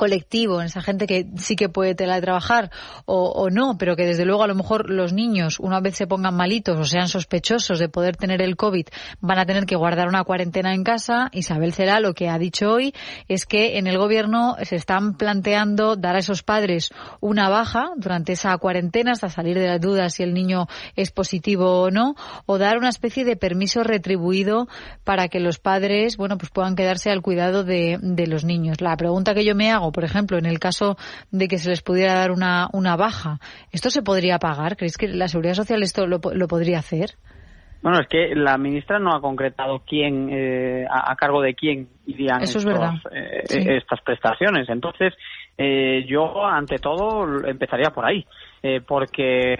colectivo, 0.01 0.63
en 0.63 0.69
esa 0.69 0.81
gente 0.81 1.07
que 1.07 1.27
sí 1.37 1.57
que 1.57 1.69
puede 1.69 1.95
teletrabajar 1.95 2.71
o, 3.05 3.33
o 3.33 3.51
no, 3.51 3.77
pero 3.77 3.97
que 3.97 4.07
desde 4.07 4.25
luego 4.25 4.43
a 4.43 4.47
lo 4.47 4.55
mejor 4.55 4.89
los 4.89 5.13
niños, 5.13 5.61
una 5.61 5.79
vez 5.81 5.95
se 5.95 6.07
pongan 6.07 6.35
malitos 6.35 6.79
o 6.79 6.85
sean 6.85 7.07
sospechosos 7.07 7.79
de 7.79 7.91
poder 7.91 8.17
tener 8.17 8.41
el 8.41 8.57
COVID, 8.57 8.87
van 9.21 9.39
a 9.39 9.45
tener 9.45 9.67
que 9.67 9.77
guardar 9.77 10.09
una 10.09 10.25
cuarentena 10.25 10.73
en 10.73 10.85
casa. 10.85 11.29
Isabel 11.33 11.75
Cera 11.75 12.01
lo 12.01 12.15
que 12.15 12.31
ha 12.31 12.39
dicho 12.39 12.73
hoy 12.73 12.95
es 13.29 13.45
que 13.45 13.77
en 13.77 13.87
el 13.87 13.99
gobierno 13.99 14.57
se 14.63 14.77
están 14.77 15.19
planteando 15.19 15.97
dar 15.97 16.17
a 16.17 16.21
esos 16.21 16.43
padres 16.43 16.89
una 17.21 17.51
baja 17.51 17.91
durante 17.99 18.33
esa 18.33 18.57
cuarentena 18.57 19.13
hasta 19.13 19.29
salir 19.29 19.59
de 19.59 19.69
las 19.69 19.83
dudas 19.83 20.15
si 20.15 20.23
el 20.23 20.33
niño 20.33 20.67
es 20.97 21.11
positivo 21.11 21.83
o 21.83 21.91
no, 21.91 22.15
o 22.47 22.57
dar 22.57 22.79
una 22.79 22.89
especie 22.89 23.27
de 23.27 23.37
permiso 23.37 23.85
retribuido 23.85 24.67
para 25.05 25.29
que 25.29 25.41
los 25.41 25.59
padres, 25.59 26.17
bueno, 26.17 26.39
pues 26.39 26.51
puedan 26.51 26.75
quedarse 26.75 27.11
al 27.11 27.21
cuidado 27.21 27.65
de 27.65 27.99
los 28.27 28.45
niños. 28.45 28.81
La 28.81 28.97
pregunta 28.97 29.35
que 29.35 29.45
yo 29.45 29.55
me 29.55 29.71
hago 29.71 29.90
por 29.93 30.05
ejemplo, 30.05 30.39
en 30.39 30.47
el 30.47 30.59
caso 30.59 30.97
de 31.31 31.49
que 31.49 31.59
se 31.59 31.71
les 31.71 31.83
pudiera 31.83 32.15
dar 32.15 32.31
una, 32.31 32.69
una 32.73 32.97
baja, 32.97 33.39
¿esto 33.73 33.91
se 33.91 34.03
podría 34.03 34.39
pagar? 34.39 34.77
¿Creéis 34.77 34.97
que 34.97 35.09
la 35.09 35.29
Seguridad 35.29 35.55
Social 35.55 35.83
esto 35.83 36.07
lo, 36.07 36.21
lo 36.33 36.49
podría 36.49 36.79
hacer? 36.79 37.17
Bueno, 37.83 38.01
es 38.01 38.09
que 38.09 38.35
la 38.35 38.59
ministra 38.59 38.99
no 38.99 39.15
ha 39.15 39.23
concretado 39.23 39.83
quién, 39.87 40.29
eh, 40.31 40.85
a, 40.91 41.17
cargo 41.17 41.41
de 41.41 41.55
quién 41.55 41.89
irían 42.07 42.43
eh, 42.43 43.43
estas 43.47 44.01
prestaciones. 44.03 44.69
Entonces, 44.69 45.15
eh, 45.57 46.05
yo, 46.07 46.45
ante 46.45 46.79
todo, 46.79 47.47
empezaría 47.47 47.91
por 47.91 48.05
ahí, 48.05 48.27
porque 48.87 49.55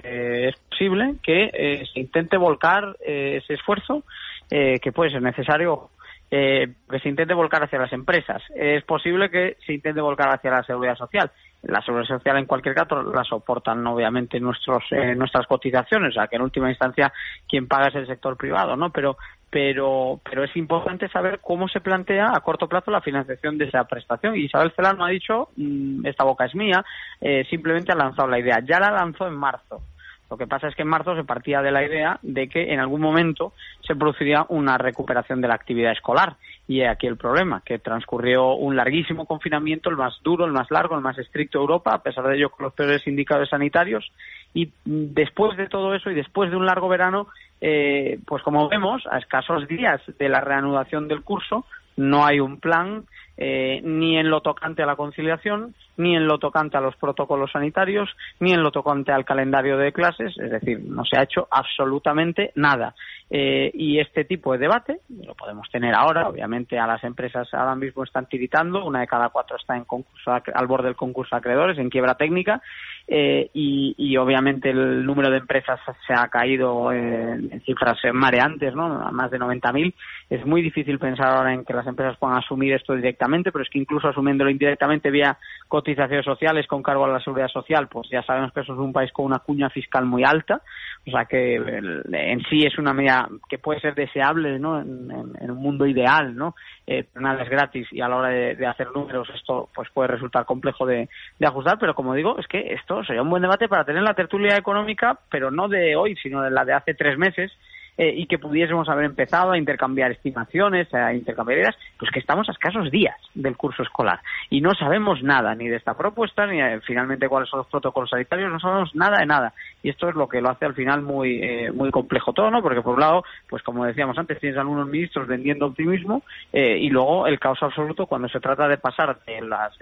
es 0.49 0.55
posible 0.69 1.15
que 1.23 1.83
se 1.91 1.99
intente 1.99 2.37
volcar 2.37 2.95
ese 3.03 3.55
esfuerzo, 3.55 4.03
que 4.47 4.91
puede 4.93 5.09
ser 5.09 5.23
necesario, 5.23 5.89
que 6.31 6.99
se 7.03 7.09
intente 7.09 7.33
volcar 7.33 7.63
hacia 7.63 7.77
las 7.77 7.91
empresas. 7.91 8.41
Es 8.55 8.83
posible 8.85 9.29
que 9.29 9.57
se 9.65 9.73
intente 9.73 9.99
volcar 9.99 10.33
hacia 10.33 10.49
la 10.49 10.63
seguridad 10.63 10.95
social 10.95 11.29
la 11.63 11.81
seguridad 11.81 12.07
social 12.07 12.37
en 12.37 12.45
cualquier 12.45 12.73
caso 12.73 13.03
la 13.03 13.23
soportan 13.23 13.85
obviamente 13.85 14.39
nuestros 14.39 14.83
eh, 14.91 15.15
nuestras 15.15 15.45
cotizaciones, 15.45 16.09
o 16.09 16.13
sea 16.13 16.27
que 16.27 16.35
en 16.35 16.41
última 16.41 16.69
instancia 16.69 17.13
quien 17.47 17.67
paga 17.67 17.87
es 17.87 17.95
el 17.95 18.07
sector 18.07 18.35
privado, 18.35 18.75
¿no? 18.75 18.89
Pero 18.89 19.17
pero 19.49 20.19
pero 20.23 20.43
es 20.43 20.55
importante 20.55 21.07
saber 21.09 21.39
cómo 21.39 21.67
se 21.67 21.81
plantea 21.81 22.31
a 22.33 22.39
corto 22.39 22.67
plazo 22.67 22.89
la 22.89 23.01
financiación 23.01 23.57
de 23.57 23.65
esa 23.65 23.83
prestación. 23.83 24.35
Y 24.35 24.45
Isabel 24.45 24.71
Celano 24.75 25.05
ha 25.05 25.09
dicho, 25.09 25.49
mm, 25.55 26.05
esta 26.05 26.23
boca 26.23 26.45
es 26.45 26.55
mía, 26.55 26.83
eh, 27.19 27.45
simplemente 27.49 27.91
ha 27.91 27.95
lanzado 27.95 28.27
la 28.27 28.39
idea. 28.39 28.59
Ya 28.61 28.79
la 28.79 28.91
lanzó 28.91 29.27
en 29.27 29.35
marzo. 29.35 29.83
Lo 30.31 30.37
que 30.37 30.47
pasa 30.47 30.69
es 30.69 30.75
que 30.75 30.83
en 30.83 30.87
marzo 30.87 31.13
se 31.13 31.25
partía 31.25 31.61
de 31.61 31.71
la 31.71 31.83
idea 31.83 32.17
de 32.21 32.47
que 32.47 32.71
en 32.73 32.79
algún 32.79 33.01
momento 33.01 33.51
se 33.85 33.97
produciría 33.97 34.45
una 34.47 34.77
recuperación 34.77 35.41
de 35.41 35.49
la 35.49 35.55
actividad 35.55 35.91
escolar. 35.91 36.37
Y 36.69 36.83
aquí 36.83 37.05
el 37.05 37.17
problema, 37.17 37.61
que 37.65 37.79
transcurrió 37.79 38.53
un 38.53 38.77
larguísimo 38.77 39.25
confinamiento, 39.25 39.89
el 39.89 39.97
más 39.97 40.13
duro, 40.23 40.45
el 40.45 40.53
más 40.53 40.71
largo, 40.71 40.95
el 40.95 41.01
más 41.01 41.17
estricto 41.17 41.57
de 41.57 41.63
Europa, 41.63 41.93
a 41.93 42.01
pesar 42.01 42.25
de 42.27 42.37
ello 42.37 42.49
con 42.49 42.63
los 42.63 42.73
peores 42.73 43.05
indicadores 43.07 43.49
sanitarios. 43.49 44.09
Y 44.53 44.71
después 44.85 45.57
de 45.57 45.67
todo 45.67 45.93
eso 45.95 46.09
y 46.09 46.15
después 46.15 46.49
de 46.49 46.55
un 46.55 46.65
largo 46.65 46.87
verano, 46.87 47.27
eh, 47.59 48.17
pues 48.25 48.41
como 48.41 48.69
vemos, 48.69 49.03
a 49.11 49.17
escasos 49.17 49.67
días 49.67 50.01
de 50.17 50.29
la 50.29 50.39
reanudación 50.39 51.09
del 51.09 51.23
curso, 51.23 51.65
no 51.97 52.25
hay 52.25 52.39
un 52.39 52.57
plan 52.61 53.03
eh, 53.37 53.81
ni 53.83 54.17
en 54.17 54.29
lo 54.29 54.41
tocante 54.41 54.83
a 54.83 54.85
la 54.85 54.95
conciliación, 54.95 55.73
ni 55.97 56.15
en 56.15 56.27
lo 56.27 56.37
tocante 56.37 56.77
a 56.77 56.81
los 56.81 56.95
protocolos 56.95 57.51
sanitarios, 57.51 58.09
ni 58.39 58.53
en 58.53 58.61
lo 58.61 58.71
tocante 58.71 59.11
al 59.11 59.25
calendario 59.25 59.77
de 59.77 59.93
clases, 59.93 60.37
es 60.37 60.51
decir, 60.51 60.79
no 60.83 61.05
se 61.05 61.17
ha 61.17 61.23
hecho 61.23 61.47
absolutamente 61.49 62.51
nada. 62.55 62.93
Eh, 63.33 63.71
y 63.73 63.99
este 63.99 64.25
tipo 64.25 64.51
de 64.51 64.59
debate 64.59 64.99
lo 65.25 65.35
podemos 65.35 65.69
tener 65.71 65.95
ahora, 65.95 66.27
obviamente 66.27 66.77
a 66.77 66.85
las 66.85 67.01
empresas 67.05 67.47
ahora 67.53 67.75
mismo 67.75 68.03
están 68.03 68.25
tiritando, 68.25 68.83
una 68.83 68.99
de 68.99 69.07
cada 69.07 69.29
cuatro 69.29 69.55
está 69.55 69.77
en 69.77 69.85
concurso 69.85 70.31
al 70.31 70.67
borde 70.67 70.87
del 70.87 70.97
concurso 70.97 71.35
de 71.35 71.39
acreedores, 71.39 71.77
en 71.77 71.89
quiebra 71.89 72.15
técnica, 72.15 72.61
eh, 73.07 73.49
y, 73.53 74.15
obviamente 74.17 74.69
el 74.69 75.05
número 75.05 75.29
de 75.29 75.37
empresas 75.37 75.79
se 76.07 76.13
ha 76.13 76.27
caído 76.27 76.91
en, 76.91 77.61
cifras 77.65 77.97
mareantes, 78.13 78.73
¿no? 78.75 78.85
A 78.85 79.11
más 79.11 79.31
de 79.31 79.39
90.000. 79.39 79.93
Es 80.29 80.45
muy 80.45 80.61
difícil 80.61 80.99
pensar 80.99 81.27
ahora 81.27 81.53
en 81.53 81.65
que 81.65 81.73
las 81.73 81.87
empresas 81.87 82.17
puedan 82.17 82.37
asumir 82.37 82.73
esto 82.73 82.93
directamente, 82.93 83.20
pero 83.51 83.63
es 83.63 83.69
que 83.69 83.79
incluso 83.79 84.07
asumiéndolo 84.07 84.49
indirectamente 84.49 85.11
vía 85.11 85.37
cotizaciones 85.67 86.25
sociales 86.25 86.67
con 86.67 86.81
cargo 86.81 87.05
a 87.05 87.09
la 87.09 87.19
seguridad 87.19 87.47
social, 87.47 87.87
pues 87.87 88.09
ya 88.09 88.23
sabemos 88.23 88.51
que 88.51 88.61
eso 88.61 88.73
es 88.73 88.79
un 88.79 88.93
país 88.93 89.11
con 89.11 89.25
una 89.25 89.39
cuña 89.39 89.69
fiscal 89.69 90.05
muy 90.05 90.23
alta, 90.23 90.61
o 91.07 91.11
sea 91.11 91.25
que 91.25 91.55
en 91.55 92.43
sí 92.49 92.65
es 92.65 92.77
una 92.77 92.93
medida 92.93 93.27
que 93.47 93.57
puede 93.57 93.79
ser 93.79 93.95
deseable, 93.95 94.59
¿no? 94.59 94.79
En, 94.79 95.51
un 95.51 95.57
mundo 95.57 95.85
ideal, 95.85 96.35
¿no? 96.35 96.55
Eh, 96.87 97.05
gratis 97.13 97.87
y 97.91 98.01
a 98.01 98.07
la 98.07 98.15
hora 98.15 98.29
de, 98.29 98.65
hacer 98.65 98.87
números 98.93 99.29
esto 99.35 99.69
pues 99.75 99.89
puede 99.89 100.07
resultar 100.07 100.45
complejo 100.45 100.85
de 100.85 101.07
ajustar, 101.43 101.77
pero 101.79 101.93
como 101.93 102.13
digo, 102.13 102.37
es 102.39 102.47
que 102.47 102.73
esto 102.73 103.03
sería 103.03 103.21
un 103.21 103.29
buen 103.29 103.41
debate 103.41 103.67
para 103.67 103.85
tener 103.85 104.01
la 104.03 104.13
tertulia 104.13 104.57
económica, 104.57 105.19
pero 105.29 105.51
no 105.51 105.67
de 105.67 105.95
hoy, 105.95 106.15
sino 106.15 106.41
de 106.41 106.51
la 106.51 106.65
de 106.65 106.73
hace 106.73 106.93
tres 106.93 107.17
meses, 107.17 107.51
eh, 107.97 108.13
y 108.15 108.25
que 108.25 108.39
pudiésemos 108.39 108.87
haber 108.87 109.03
empezado 109.03 109.51
a 109.51 109.57
intercambiar 109.57 110.11
estimaciones, 110.11 110.91
a 110.93 111.13
intercambiar 111.13 111.59
ideas, 111.59 111.75
pues 111.99 112.09
que 112.09 112.19
estamos 112.19 112.47
a 112.47 112.53
escasos 112.53 112.89
días 112.89 113.17
del 113.35 113.57
curso 113.57 113.83
escolar 113.83 114.21
y 114.49 114.61
no 114.61 114.73
sabemos 114.73 115.21
nada 115.21 115.53
ni 115.55 115.67
de 115.67 115.75
esta 115.75 115.97
propuesta 115.97 116.47
ni 116.47 116.61
eh, 116.61 116.79
finalmente 116.87 117.27
cuáles 117.27 117.49
son 117.49 117.59
los 117.59 117.67
protocolos 117.67 118.09
sanitarios, 118.09 118.49
no 118.49 118.61
sabemos 118.61 118.95
nada 118.95 119.19
de 119.19 119.25
nada 119.25 119.53
y 119.83 119.89
esto 119.89 120.07
es 120.07 120.15
lo 120.15 120.29
que 120.29 120.39
lo 120.39 120.49
hace 120.49 120.65
al 120.65 120.73
final 120.73 121.01
muy 121.01 121.43
eh, 121.43 121.71
muy 121.73 121.91
complejo 121.91 122.31
todo, 122.31 122.49
¿no? 122.49 122.61
Porque 122.61 122.81
por 122.81 122.93
un 122.93 123.01
lado, 123.01 123.23
pues 123.49 123.61
como 123.61 123.85
decíamos 123.85 124.17
antes, 124.17 124.39
tienes 124.39 124.57
algunos 124.57 124.87
ministros 124.87 125.27
vendiendo 125.27 125.65
optimismo 125.65 126.23
y 126.53 126.89
luego 126.89 127.27
el 127.27 127.39
caos 127.39 127.61
absoluto 127.61 128.05
cuando 128.05 128.29
se 128.29 128.39
trata 128.39 128.67
de 128.67 128.77
pasar 128.77 129.19
de 129.25 129.41
las 129.41 129.77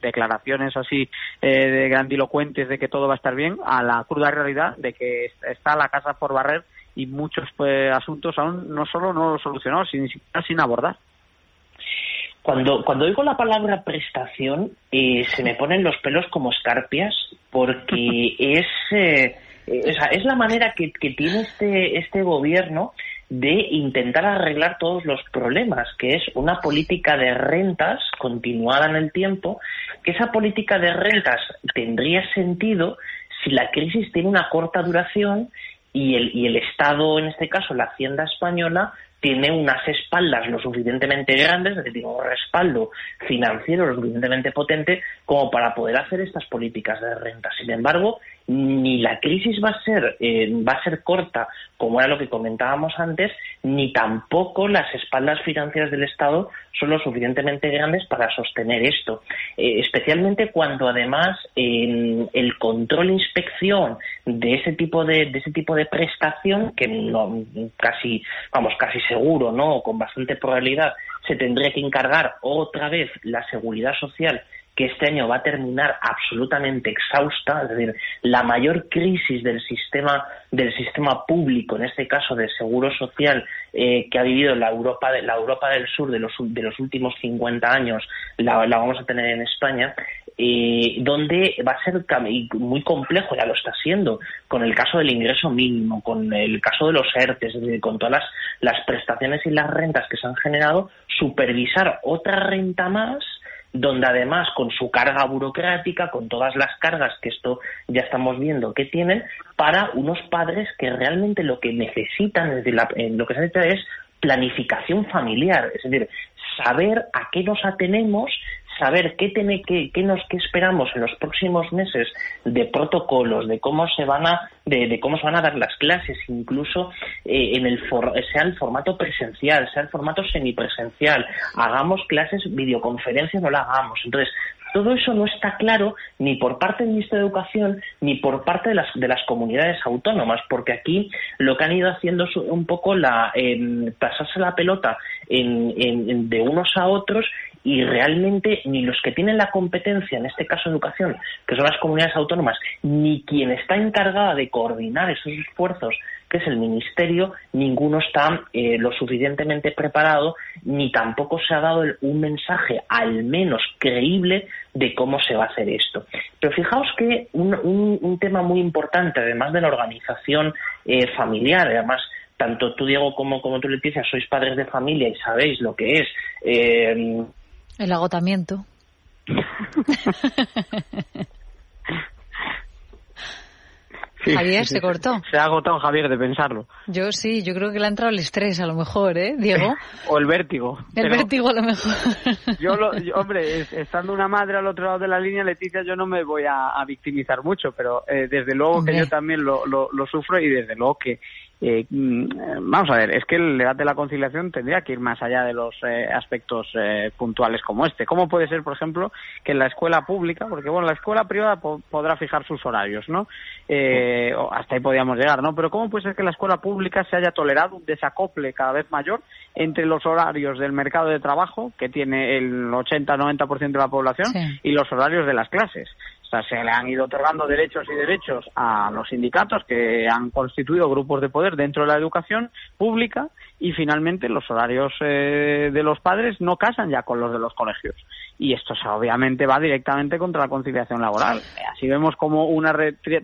declaraciones 0.00 0.76
así 0.76 1.08
de 1.40 1.88
grandilocuentes 1.88 2.68
de 2.68 2.78
que 2.78 2.88
todo 2.88 3.08
va 3.08 3.14
a 3.14 3.16
estar 3.16 3.34
bien 3.34 3.58
a 3.64 3.82
la 3.82 4.04
cruda 4.04 4.30
realidad 4.30 4.76
de 4.78 4.94
que 4.94 5.32
está 5.48 5.76
la 5.76 5.88
casa 5.88 6.14
por 6.14 6.32
barrer 6.32 6.64
y 6.96 7.06
muchos 7.06 7.48
pues, 7.56 7.92
asuntos 7.94 8.36
aún 8.38 8.74
no 8.74 8.84
solo 8.86 9.12
no 9.12 9.38
solucionados, 9.38 9.88
sino 9.90 10.08
sin 10.46 10.60
abordar. 10.60 10.96
Cuando, 12.42 12.84
cuando 12.84 13.04
oigo 13.04 13.22
la 13.22 13.36
palabra 13.36 13.82
prestación, 13.82 14.70
eh, 14.90 15.24
se 15.34 15.42
me 15.42 15.54
ponen 15.54 15.82
los 15.82 15.96
pelos 15.98 16.26
como 16.30 16.52
escarpias, 16.52 17.14
porque 17.50 18.36
es, 18.38 18.66
eh, 18.92 19.36
es 19.66 20.24
la 20.24 20.36
manera 20.36 20.72
que, 20.76 20.92
que, 20.92 21.10
tiene 21.10 21.42
este, 21.42 21.98
este 21.98 22.22
gobierno 22.22 22.92
de 23.28 23.50
intentar 23.50 24.24
arreglar 24.24 24.78
todos 24.78 25.04
los 25.04 25.20
problemas, 25.32 25.88
que 25.98 26.10
es 26.10 26.22
una 26.34 26.60
política 26.60 27.16
de 27.16 27.34
rentas 27.34 28.00
continuada 28.18 28.86
en 28.86 28.96
el 28.96 29.12
tiempo, 29.12 29.60
que 30.04 30.12
esa 30.12 30.30
política 30.30 30.78
de 30.78 30.92
rentas 30.92 31.40
tendría 31.74 32.22
sentido 32.32 32.96
si 33.42 33.50
la 33.50 33.70
crisis 33.70 34.12
tiene 34.12 34.28
una 34.28 34.48
corta 34.48 34.82
duración 34.82 35.50
y 35.96 36.14
el, 36.14 36.30
y 36.36 36.46
el 36.46 36.56
Estado, 36.56 37.18
en 37.18 37.28
este 37.28 37.48
caso 37.48 37.72
la 37.72 37.84
Hacienda 37.84 38.24
española, 38.24 38.92
tiene 39.18 39.50
unas 39.50 39.80
espaldas 39.88 40.46
lo 40.46 40.58
suficientemente 40.58 41.34
grandes, 41.34 41.78
es 41.78 41.84
decir, 41.84 42.04
un 42.04 42.22
respaldo 42.22 42.90
financiero 43.26 43.86
lo 43.86 43.94
suficientemente 43.94 44.52
potente 44.52 45.02
como 45.24 45.50
para 45.50 45.74
poder 45.74 45.96
hacer 45.96 46.20
estas 46.20 46.44
políticas 46.46 47.00
de 47.00 47.14
renta. 47.14 47.48
Sin 47.58 47.70
embargo, 47.70 48.20
ni 48.46 48.98
la 48.98 49.18
crisis 49.18 49.62
va 49.62 49.70
a 49.70 49.82
ser 49.82 50.16
eh, 50.20 50.50
va 50.66 50.74
a 50.74 50.84
ser 50.84 51.02
corta 51.02 51.48
como 51.76 52.00
era 52.00 52.08
lo 52.08 52.18
que 52.18 52.28
comentábamos 52.28 52.94
antes 52.98 53.32
ni 53.62 53.92
tampoco 53.92 54.68
las 54.68 54.94
espaldas 54.94 55.40
financieras 55.42 55.90
del 55.90 56.04
Estado 56.04 56.50
son 56.78 56.90
lo 56.90 56.98
suficientemente 56.98 57.70
grandes 57.70 58.06
para 58.06 58.30
sostener 58.30 58.82
esto. 58.84 59.22
Eh, 59.56 59.80
especialmente 59.80 60.50
cuando 60.52 60.88
además 60.88 61.38
el 61.56 62.58
control 62.58 63.10
e 63.10 63.12
inspección 63.14 63.98
de 64.24 64.54
ese 64.54 64.72
tipo 64.72 65.04
de, 65.04 65.26
de 65.26 65.38
ese 65.38 65.50
tipo 65.50 65.74
de 65.74 65.86
prestación 65.86 66.72
que 66.76 66.86
casi 67.76 68.22
vamos 68.52 68.74
casi 68.78 69.00
seguro 69.02 69.52
no 69.52 69.82
con 69.82 69.98
bastante 69.98 70.36
probabilidad 70.36 70.92
se 71.26 71.36
tendría 71.36 71.72
que 71.72 71.80
encargar 71.80 72.34
otra 72.42 72.88
vez 72.88 73.10
la 73.22 73.44
seguridad 73.50 73.94
social 73.98 74.42
que 74.76 74.84
este 74.84 75.06
año 75.06 75.26
va 75.26 75.36
a 75.36 75.42
terminar 75.42 75.96
absolutamente 76.02 76.90
exhausta, 76.90 77.62
es 77.62 77.70
decir, 77.70 77.96
la 78.22 78.42
mayor 78.42 78.88
crisis 78.90 79.42
del 79.42 79.60
sistema 79.62 80.26
del 80.52 80.72
sistema 80.76 81.24
público, 81.26 81.76
en 81.76 81.84
este 81.84 82.06
caso 82.06 82.34
del 82.34 82.50
seguro 82.56 82.90
social, 82.92 83.44
eh, 83.72 84.08
que 84.10 84.18
ha 84.18 84.22
vivido 84.22 84.54
la 84.54 84.70
Europa 84.70 85.10
de, 85.10 85.22
la 85.22 85.34
Europa 85.34 85.70
del 85.70 85.86
Sur 85.88 86.10
de 86.10 86.18
los 86.18 86.32
de 86.38 86.62
los 86.62 86.78
últimos 86.78 87.14
50 87.20 87.72
años, 87.72 88.06
la, 88.36 88.58
vamos 88.58 89.00
a 89.00 89.04
tener 89.04 89.26
en 89.26 89.42
España, 89.42 89.94
eh, 90.38 90.96
donde 90.98 91.56
va 91.66 91.72
a 91.72 91.84
ser 91.84 92.04
muy 92.54 92.82
complejo, 92.82 93.34
ya 93.34 93.46
lo 93.46 93.54
está 93.54 93.72
siendo, 93.82 94.20
con 94.46 94.62
el 94.62 94.74
caso 94.74 94.98
del 94.98 95.10
ingreso 95.10 95.48
mínimo, 95.48 96.02
con 96.02 96.32
el 96.34 96.60
caso 96.60 96.88
de 96.88 96.92
los 96.92 97.06
ERTES, 97.14 97.80
con 97.80 97.98
todas 97.98 98.22
las 98.60 98.84
prestaciones 98.86 99.44
y 99.46 99.50
las 99.50 99.70
rentas 99.70 100.06
que 100.10 100.18
se 100.18 100.26
han 100.26 100.36
generado, 100.36 100.90
supervisar 101.18 102.00
otra 102.02 102.40
renta 102.40 102.90
más 102.90 103.24
donde 103.72 104.06
además 104.06 104.48
con 104.54 104.70
su 104.70 104.90
carga 104.90 105.24
burocrática, 105.24 106.10
con 106.10 106.28
todas 106.28 106.54
las 106.56 106.76
cargas 106.78 107.12
que 107.20 107.28
esto 107.28 107.60
ya 107.88 108.02
estamos 108.02 108.38
viendo 108.38 108.72
que 108.74 108.86
tienen, 108.86 109.24
para 109.56 109.90
unos 109.94 110.18
padres 110.30 110.68
que 110.78 110.90
realmente 110.90 111.42
lo 111.42 111.60
que 111.60 111.72
necesitan, 111.72 112.50
es 112.50 112.64
decir, 112.64 112.80
lo 113.12 113.26
que 113.26 113.34
se 113.34 113.68
es 113.68 113.80
planificación 114.20 115.06
familiar, 115.06 115.70
es 115.74 115.82
decir, 115.82 116.08
saber 116.64 117.06
a 117.12 117.28
qué 117.30 117.42
nos 117.42 117.62
atenemos 117.64 118.30
saber 118.78 119.16
qué, 119.16 119.28
tiene, 119.30 119.62
qué, 119.62 119.90
qué, 119.92 120.02
nos 120.02 120.20
qué 120.28 120.36
esperamos 120.36 120.90
en 120.94 121.02
los 121.02 121.14
próximos 121.16 121.72
meses 121.72 122.08
de 122.44 122.64
protocolos, 122.66 123.48
de 123.48 123.60
cómo 123.60 123.86
se 123.88 124.04
van 124.04 124.26
a 124.26 124.50
de, 124.66 124.98
cómo 125.00 125.16
se 125.16 125.24
van 125.24 125.36
a 125.36 125.42
dar 125.42 125.56
las 125.56 125.74
clases, 125.76 126.18
incluso 126.28 126.90
eh, 127.24 127.52
en 127.54 127.66
el 127.66 127.80
sea 128.32 128.42
el 128.42 128.56
formato 128.58 128.96
presencial, 128.96 129.68
sea 129.72 129.84
el 129.84 129.88
formato 129.88 130.24
semipresencial, 130.24 131.24
hagamos 131.54 132.00
clases 132.08 132.42
videoconferencias, 132.50 133.42
no 133.42 133.50
la 133.50 133.60
hagamos. 133.60 134.00
Entonces, 134.04 134.28
todo 134.76 134.92
eso 134.92 135.14
no 135.14 135.24
está 135.24 135.56
claro 135.56 135.94
ni 136.18 136.36
por 136.36 136.58
parte 136.58 136.82
del 136.82 136.92
Ministerio 136.92 137.24
de 137.24 137.28
Educación 137.28 137.82
ni 138.00 138.16
por 138.16 138.44
parte 138.44 138.70
de 138.70 138.74
las, 138.74 138.88
de 138.94 139.08
las 139.08 139.24
comunidades 139.24 139.78
autónomas, 139.86 140.40
porque 140.50 140.72
aquí 140.72 141.10
lo 141.38 141.56
que 141.56 141.64
han 141.64 141.72
ido 141.72 141.90
haciendo 141.90 142.24
es 142.24 142.36
un 142.36 142.66
poco 142.66 142.94
la, 142.94 143.32
pasarse 143.98 144.38
la 144.38 144.54
pelota 144.54 144.98
en, 145.28 146.28
de 146.28 146.40
unos 146.42 146.76
a 146.76 146.88
otros 146.88 147.24
y 147.66 147.82
realmente 147.82 148.60
ni 148.64 148.82
los 148.82 148.96
que 149.02 149.10
tienen 149.10 149.36
la 149.36 149.50
competencia, 149.50 150.18
en 150.18 150.26
este 150.26 150.46
caso 150.46 150.70
educación, 150.70 151.16
que 151.48 151.56
son 151.56 151.64
las 151.64 151.76
comunidades 151.78 152.14
autónomas, 152.14 152.56
ni 152.84 153.24
quien 153.26 153.50
está 153.50 153.74
encargada 153.74 154.36
de 154.36 154.48
coordinar 154.50 155.10
esos 155.10 155.32
esfuerzos 155.32 155.92
que 156.30 156.36
es 156.36 156.46
el 156.46 156.58
ministerio, 156.58 157.32
ninguno 157.52 157.98
está 157.98 158.44
eh, 158.52 158.78
lo 158.78 158.92
suficientemente 158.92 159.72
preparado 159.72 160.36
ni 160.62 160.92
tampoco 160.92 161.40
se 161.40 161.54
ha 161.54 161.60
dado 161.60 161.82
un 162.02 162.20
mensaje 162.20 162.82
al 162.88 163.24
menos 163.24 163.62
creíble 163.78 164.46
de 164.72 164.94
cómo 164.94 165.18
se 165.20 165.34
va 165.34 165.44
a 165.44 165.48
hacer 165.48 165.68
esto. 165.68 166.06
Pero 166.38 166.54
fijaos 166.54 166.86
que 166.96 167.28
un, 167.32 168.16
tema 168.20 168.42
muy 168.42 168.60
importante, 168.60 169.20
además 169.20 169.52
de 169.52 169.60
la 169.60 169.68
organización 169.68 170.54
eh, 170.84 171.08
familiar, 171.16 171.66
además 171.66 172.00
tanto 172.36 172.74
tú 172.74 172.86
Diego 172.86 173.12
como, 173.16 173.42
como 173.42 173.58
tú 173.58 173.68
Leticia 173.68 174.04
sois 174.08 174.26
padres 174.28 174.56
de 174.56 174.66
familia 174.66 175.08
y 175.08 175.16
sabéis 175.16 175.60
lo 175.60 175.74
que 175.74 175.94
es 175.94 176.08
eh, 176.44 177.24
el 177.78 177.92
agotamiento 177.92 178.64
Javier, 184.34 184.66
¿se 184.66 184.80
cortó? 184.80 185.20
Se 185.30 185.38
ha 185.38 185.44
agotado 185.44 185.78
Javier 185.78 186.08
de 186.08 186.18
pensarlo. 186.18 186.66
Yo 186.86 187.12
sí, 187.12 187.42
yo 187.42 187.54
creo 187.54 187.70
que 187.70 187.78
le 187.78 187.84
ha 187.84 187.88
entrado 187.88 188.10
el 188.10 188.18
estrés 188.18 188.60
a 188.60 188.66
lo 188.66 188.74
mejor, 188.74 189.18
¿eh, 189.18 189.36
Diego? 189.38 189.74
o 190.08 190.18
el 190.18 190.26
vértigo. 190.26 190.78
El 190.94 191.10
vértigo 191.10 191.48
a 191.48 191.52
lo 191.52 191.62
mejor. 191.62 191.92
yo, 192.60 192.72
hombre, 193.14 193.60
estando 193.60 194.12
una 194.12 194.28
madre 194.28 194.58
al 194.58 194.66
otro 194.66 194.86
lado 194.86 194.98
de 194.98 195.08
la 195.08 195.20
línea, 195.20 195.44
Leticia, 195.44 195.82
yo 195.84 195.94
no 195.94 196.06
me 196.06 196.24
voy 196.24 196.44
a, 196.48 196.84
victimizar 196.86 197.42
mucho, 197.42 197.72
pero 197.72 198.04
eh, 198.06 198.28
desde 198.28 198.54
luego 198.54 198.84
que 198.84 198.96
yo 198.96 199.08
también 199.08 199.42
lo, 199.42 199.66
lo, 199.66 200.06
sufro 200.06 200.38
y 200.38 200.48
desde 200.48 200.76
luego 200.76 200.96
que 200.96 201.18
eh, 201.60 201.86
mm, 201.88 202.70
vamos 202.70 202.90
a 202.90 202.96
ver, 202.96 203.16
es 203.16 203.24
que 203.24 203.36
el 203.36 203.56
debate 203.56 203.78
de 203.78 203.84
la 203.86 203.94
conciliación 203.94 204.52
tendría 204.52 204.82
que 204.82 204.92
ir 204.92 205.00
más 205.00 205.22
allá 205.22 205.42
de 205.44 205.54
los 205.54 205.74
eh, 205.86 206.06
aspectos 206.12 206.68
eh, 206.74 207.10
puntuales 207.16 207.62
como 207.62 207.86
este. 207.86 208.04
¿Cómo 208.04 208.28
puede 208.28 208.46
ser, 208.46 208.62
por 208.62 208.74
ejemplo, 208.74 209.10
que 209.42 209.52
en 209.52 209.58
la 209.58 209.66
escuela 209.66 210.02
pública, 210.02 210.46
porque 210.48 210.68
bueno, 210.68 210.86
la 210.86 210.92
escuela 210.92 211.24
privada 211.24 211.56
podrá 211.56 212.16
fijar 212.16 212.46
sus 212.46 212.64
horarios, 212.66 213.08
¿no? 213.08 213.26
Eh, 213.68 214.34
hasta 214.50 214.74
ahí 214.74 214.80
podríamos 214.80 215.16
llegar, 215.16 215.42
¿no? 215.42 215.54
Pero 215.54 215.70
¿cómo 215.70 215.88
puede 215.88 216.04
ser 216.04 216.14
que 216.14 216.22
en 216.22 216.26
la 216.26 216.32
escuela 216.32 216.58
pública 216.58 217.04
se 217.04 217.16
haya 217.16 217.30
tolerado 217.30 217.76
un 217.76 217.86
desacople 217.86 218.52
cada 218.52 218.72
vez 218.72 218.90
mayor 218.90 219.22
entre 219.54 219.86
los 219.86 220.04
horarios 220.04 220.58
del 220.58 220.72
mercado 220.72 221.08
de 221.08 221.20
trabajo, 221.20 221.72
que 221.78 221.88
tiene 221.88 222.36
el 222.36 222.70
80-90% 222.70 223.72
de 223.72 223.78
la 223.78 223.88
población, 223.88 224.26
y 224.62 224.72
los 224.72 224.90
horarios 224.92 225.26
de 225.26 225.32
las 225.32 225.48
clases? 225.48 225.88
O 226.26 226.28
sea, 226.28 226.42
se 226.42 226.56
le 226.56 226.70
han 226.70 226.88
ido 226.88 227.04
otorgando 227.04 227.46
derechos 227.46 227.86
y 227.88 227.94
derechos 227.94 228.44
a 228.56 228.90
los 228.90 229.08
sindicatos 229.08 229.62
que 229.64 230.08
han 230.08 230.30
constituido 230.30 230.90
grupos 230.90 231.20
de 231.20 231.28
poder 231.28 231.54
dentro 231.54 231.82
de 231.82 231.88
la 231.88 231.98
educación 231.98 232.50
pública 232.76 233.28
y 233.58 233.72
finalmente 233.72 234.28
los 234.28 234.48
horarios 234.50 234.92
eh, 235.00 235.70
de 235.72 235.82
los 235.82 235.98
padres 236.00 236.40
no 236.40 236.56
casan 236.56 236.90
ya 236.90 237.02
con 237.02 237.20
los 237.20 237.32
de 237.32 237.38
los 237.38 237.54
colegios. 237.54 237.94
Y 238.38 238.52
esto 238.52 238.74
obviamente 238.90 239.46
va 239.46 239.58
directamente 239.58 240.18
contra 240.18 240.42
la 240.42 240.48
conciliación 240.48 241.00
laboral. 241.00 241.40
Así 241.72 241.88
vemos 241.88 242.16
como 242.16 242.48
una 242.48 242.74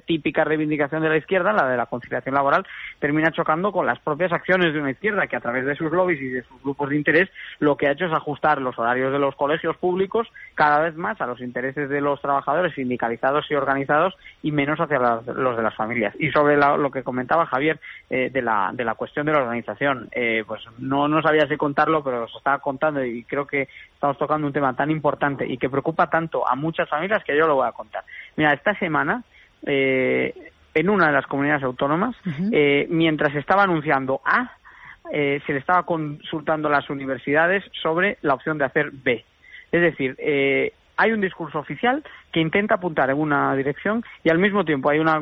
típica 0.06 0.42
reivindicación 0.44 1.02
de 1.02 1.10
la 1.10 1.18
izquierda, 1.18 1.52
la 1.52 1.68
de 1.68 1.76
la 1.76 1.84
conciliación 1.84 2.34
laboral, 2.34 2.66
termina 2.98 3.30
chocando 3.30 3.72
con 3.72 3.84
las 3.84 3.98
propias 3.98 4.32
acciones 4.32 4.72
de 4.72 4.80
una 4.80 4.92
izquierda 4.92 5.26
que 5.26 5.36
a 5.36 5.40
través 5.40 5.66
de 5.66 5.76
sus 5.76 5.92
lobbies 5.92 6.20
y 6.22 6.28
de 6.28 6.42
sus 6.44 6.62
grupos 6.62 6.88
de 6.88 6.96
interés 6.96 7.28
lo 7.58 7.76
que 7.76 7.88
ha 7.88 7.92
hecho 7.92 8.06
es 8.06 8.12
ajustar 8.12 8.62
los 8.62 8.78
horarios 8.78 9.12
de 9.12 9.18
los 9.18 9.36
colegios 9.36 9.76
públicos 9.76 10.28
cada 10.54 10.80
vez 10.80 10.96
más 10.96 11.20
a 11.20 11.26
los 11.26 11.40
intereses 11.40 11.90
de 11.90 12.00
los 12.00 12.22
trabajadores 12.22 12.74
sindicalizados 12.74 13.50
y 13.50 13.54
organizados 13.54 14.14
y 14.42 14.50
menos 14.50 14.80
hacia 14.80 14.98
los 14.98 15.56
de 15.56 15.62
las 15.62 15.74
familias. 15.74 16.14
Y 16.18 16.30
sobre 16.30 16.56
lo 16.56 16.90
que 16.90 17.02
comentaba 17.02 17.44
Javier 17.44 17.78
eh, 18.08 18.30
de, 18.32 18.40
la, 18.40 18.70
de 18.72 18.84
la 18.84 18.94
cuestión 18.94 19.26
de 19.26 19.32
la 19.32 19.42
organización. 19.42 20.08
Eh, 20.12 20.21
pues 20.46 20.62
no, 20.78 21.08
no 21.08 21.22
sabía 21.22 21.46
si 21.46 21.56
contarlo, 21.56 22.02
pero 22.02 22.24
os 22.24 22.36
estaba 22.36 22.58
contando 22.58 23.04
y 23.04 23.24
creo 23.24 23.46
que 23.46 23.68
estamos 23.94 24.18
tocando 24.18 24.46
un 24.46 24.52
tema 24.52 24.74
tan 24.74 24.90
importante 24.90 25.46
y 25.46 25.58
que 25.58 25.70
preocupa 25.70 26.08
tanto 26.08 26.48
a 26.48 26.54
muchas 26.54 26.88
familias 26.88 27.24
que 27.24 27.36
yo 27.36 27.46
lo 27.46 27.56
voy 27.56 27.68
a 27.68 27.72
contar. 27.72 28.04
Mira, 28.36 28.52
esta 28.52 28.74
semana, 28.78 29.22
eh, 29.66 30.50
en 30.74 30.88
una 30.90 31.06
de 31.06 31.12
las 31.12 31.26
comunidades 31.26 31.62
autónomas, 31.64 32.16
eh, 32.52 32.86
mientras 32.90 33.34
estaba 33.34 33.64
anunciando 33.64 34.20
A, 34.24 34.56
se 35.10 35.42
le 35.52 35.58
estaba 35.58 35.84
consultando 35.84 36.68
a 36.68 36.70
las 36.70 36.88
universidades 36.88 37.62
sobre 37.82 38.16
la 38.22 38.34
opción 38.34 38.56
de 38.56 38.64
hacer 38.64 38.90
B. 38.92 39.22
Es 39.70 39.82
decir, 39.82 40.16
hay 40.96 41.12
un 41.12 41.20
discurso 41.20 41.58
oficial 41.58 42.02
que 42.30 42.40
intenta 42.40 42.76
apuntar 42.76 43.10
en 43.10 43.18
una 43.18 43.54
dirección 43.54 44.04
y 44.24 44.30
al 44.30 44.38
mismo 44.38 44.64
tiempo 44.64 44.88
hay 44.88 45.00
una 45.00 45.20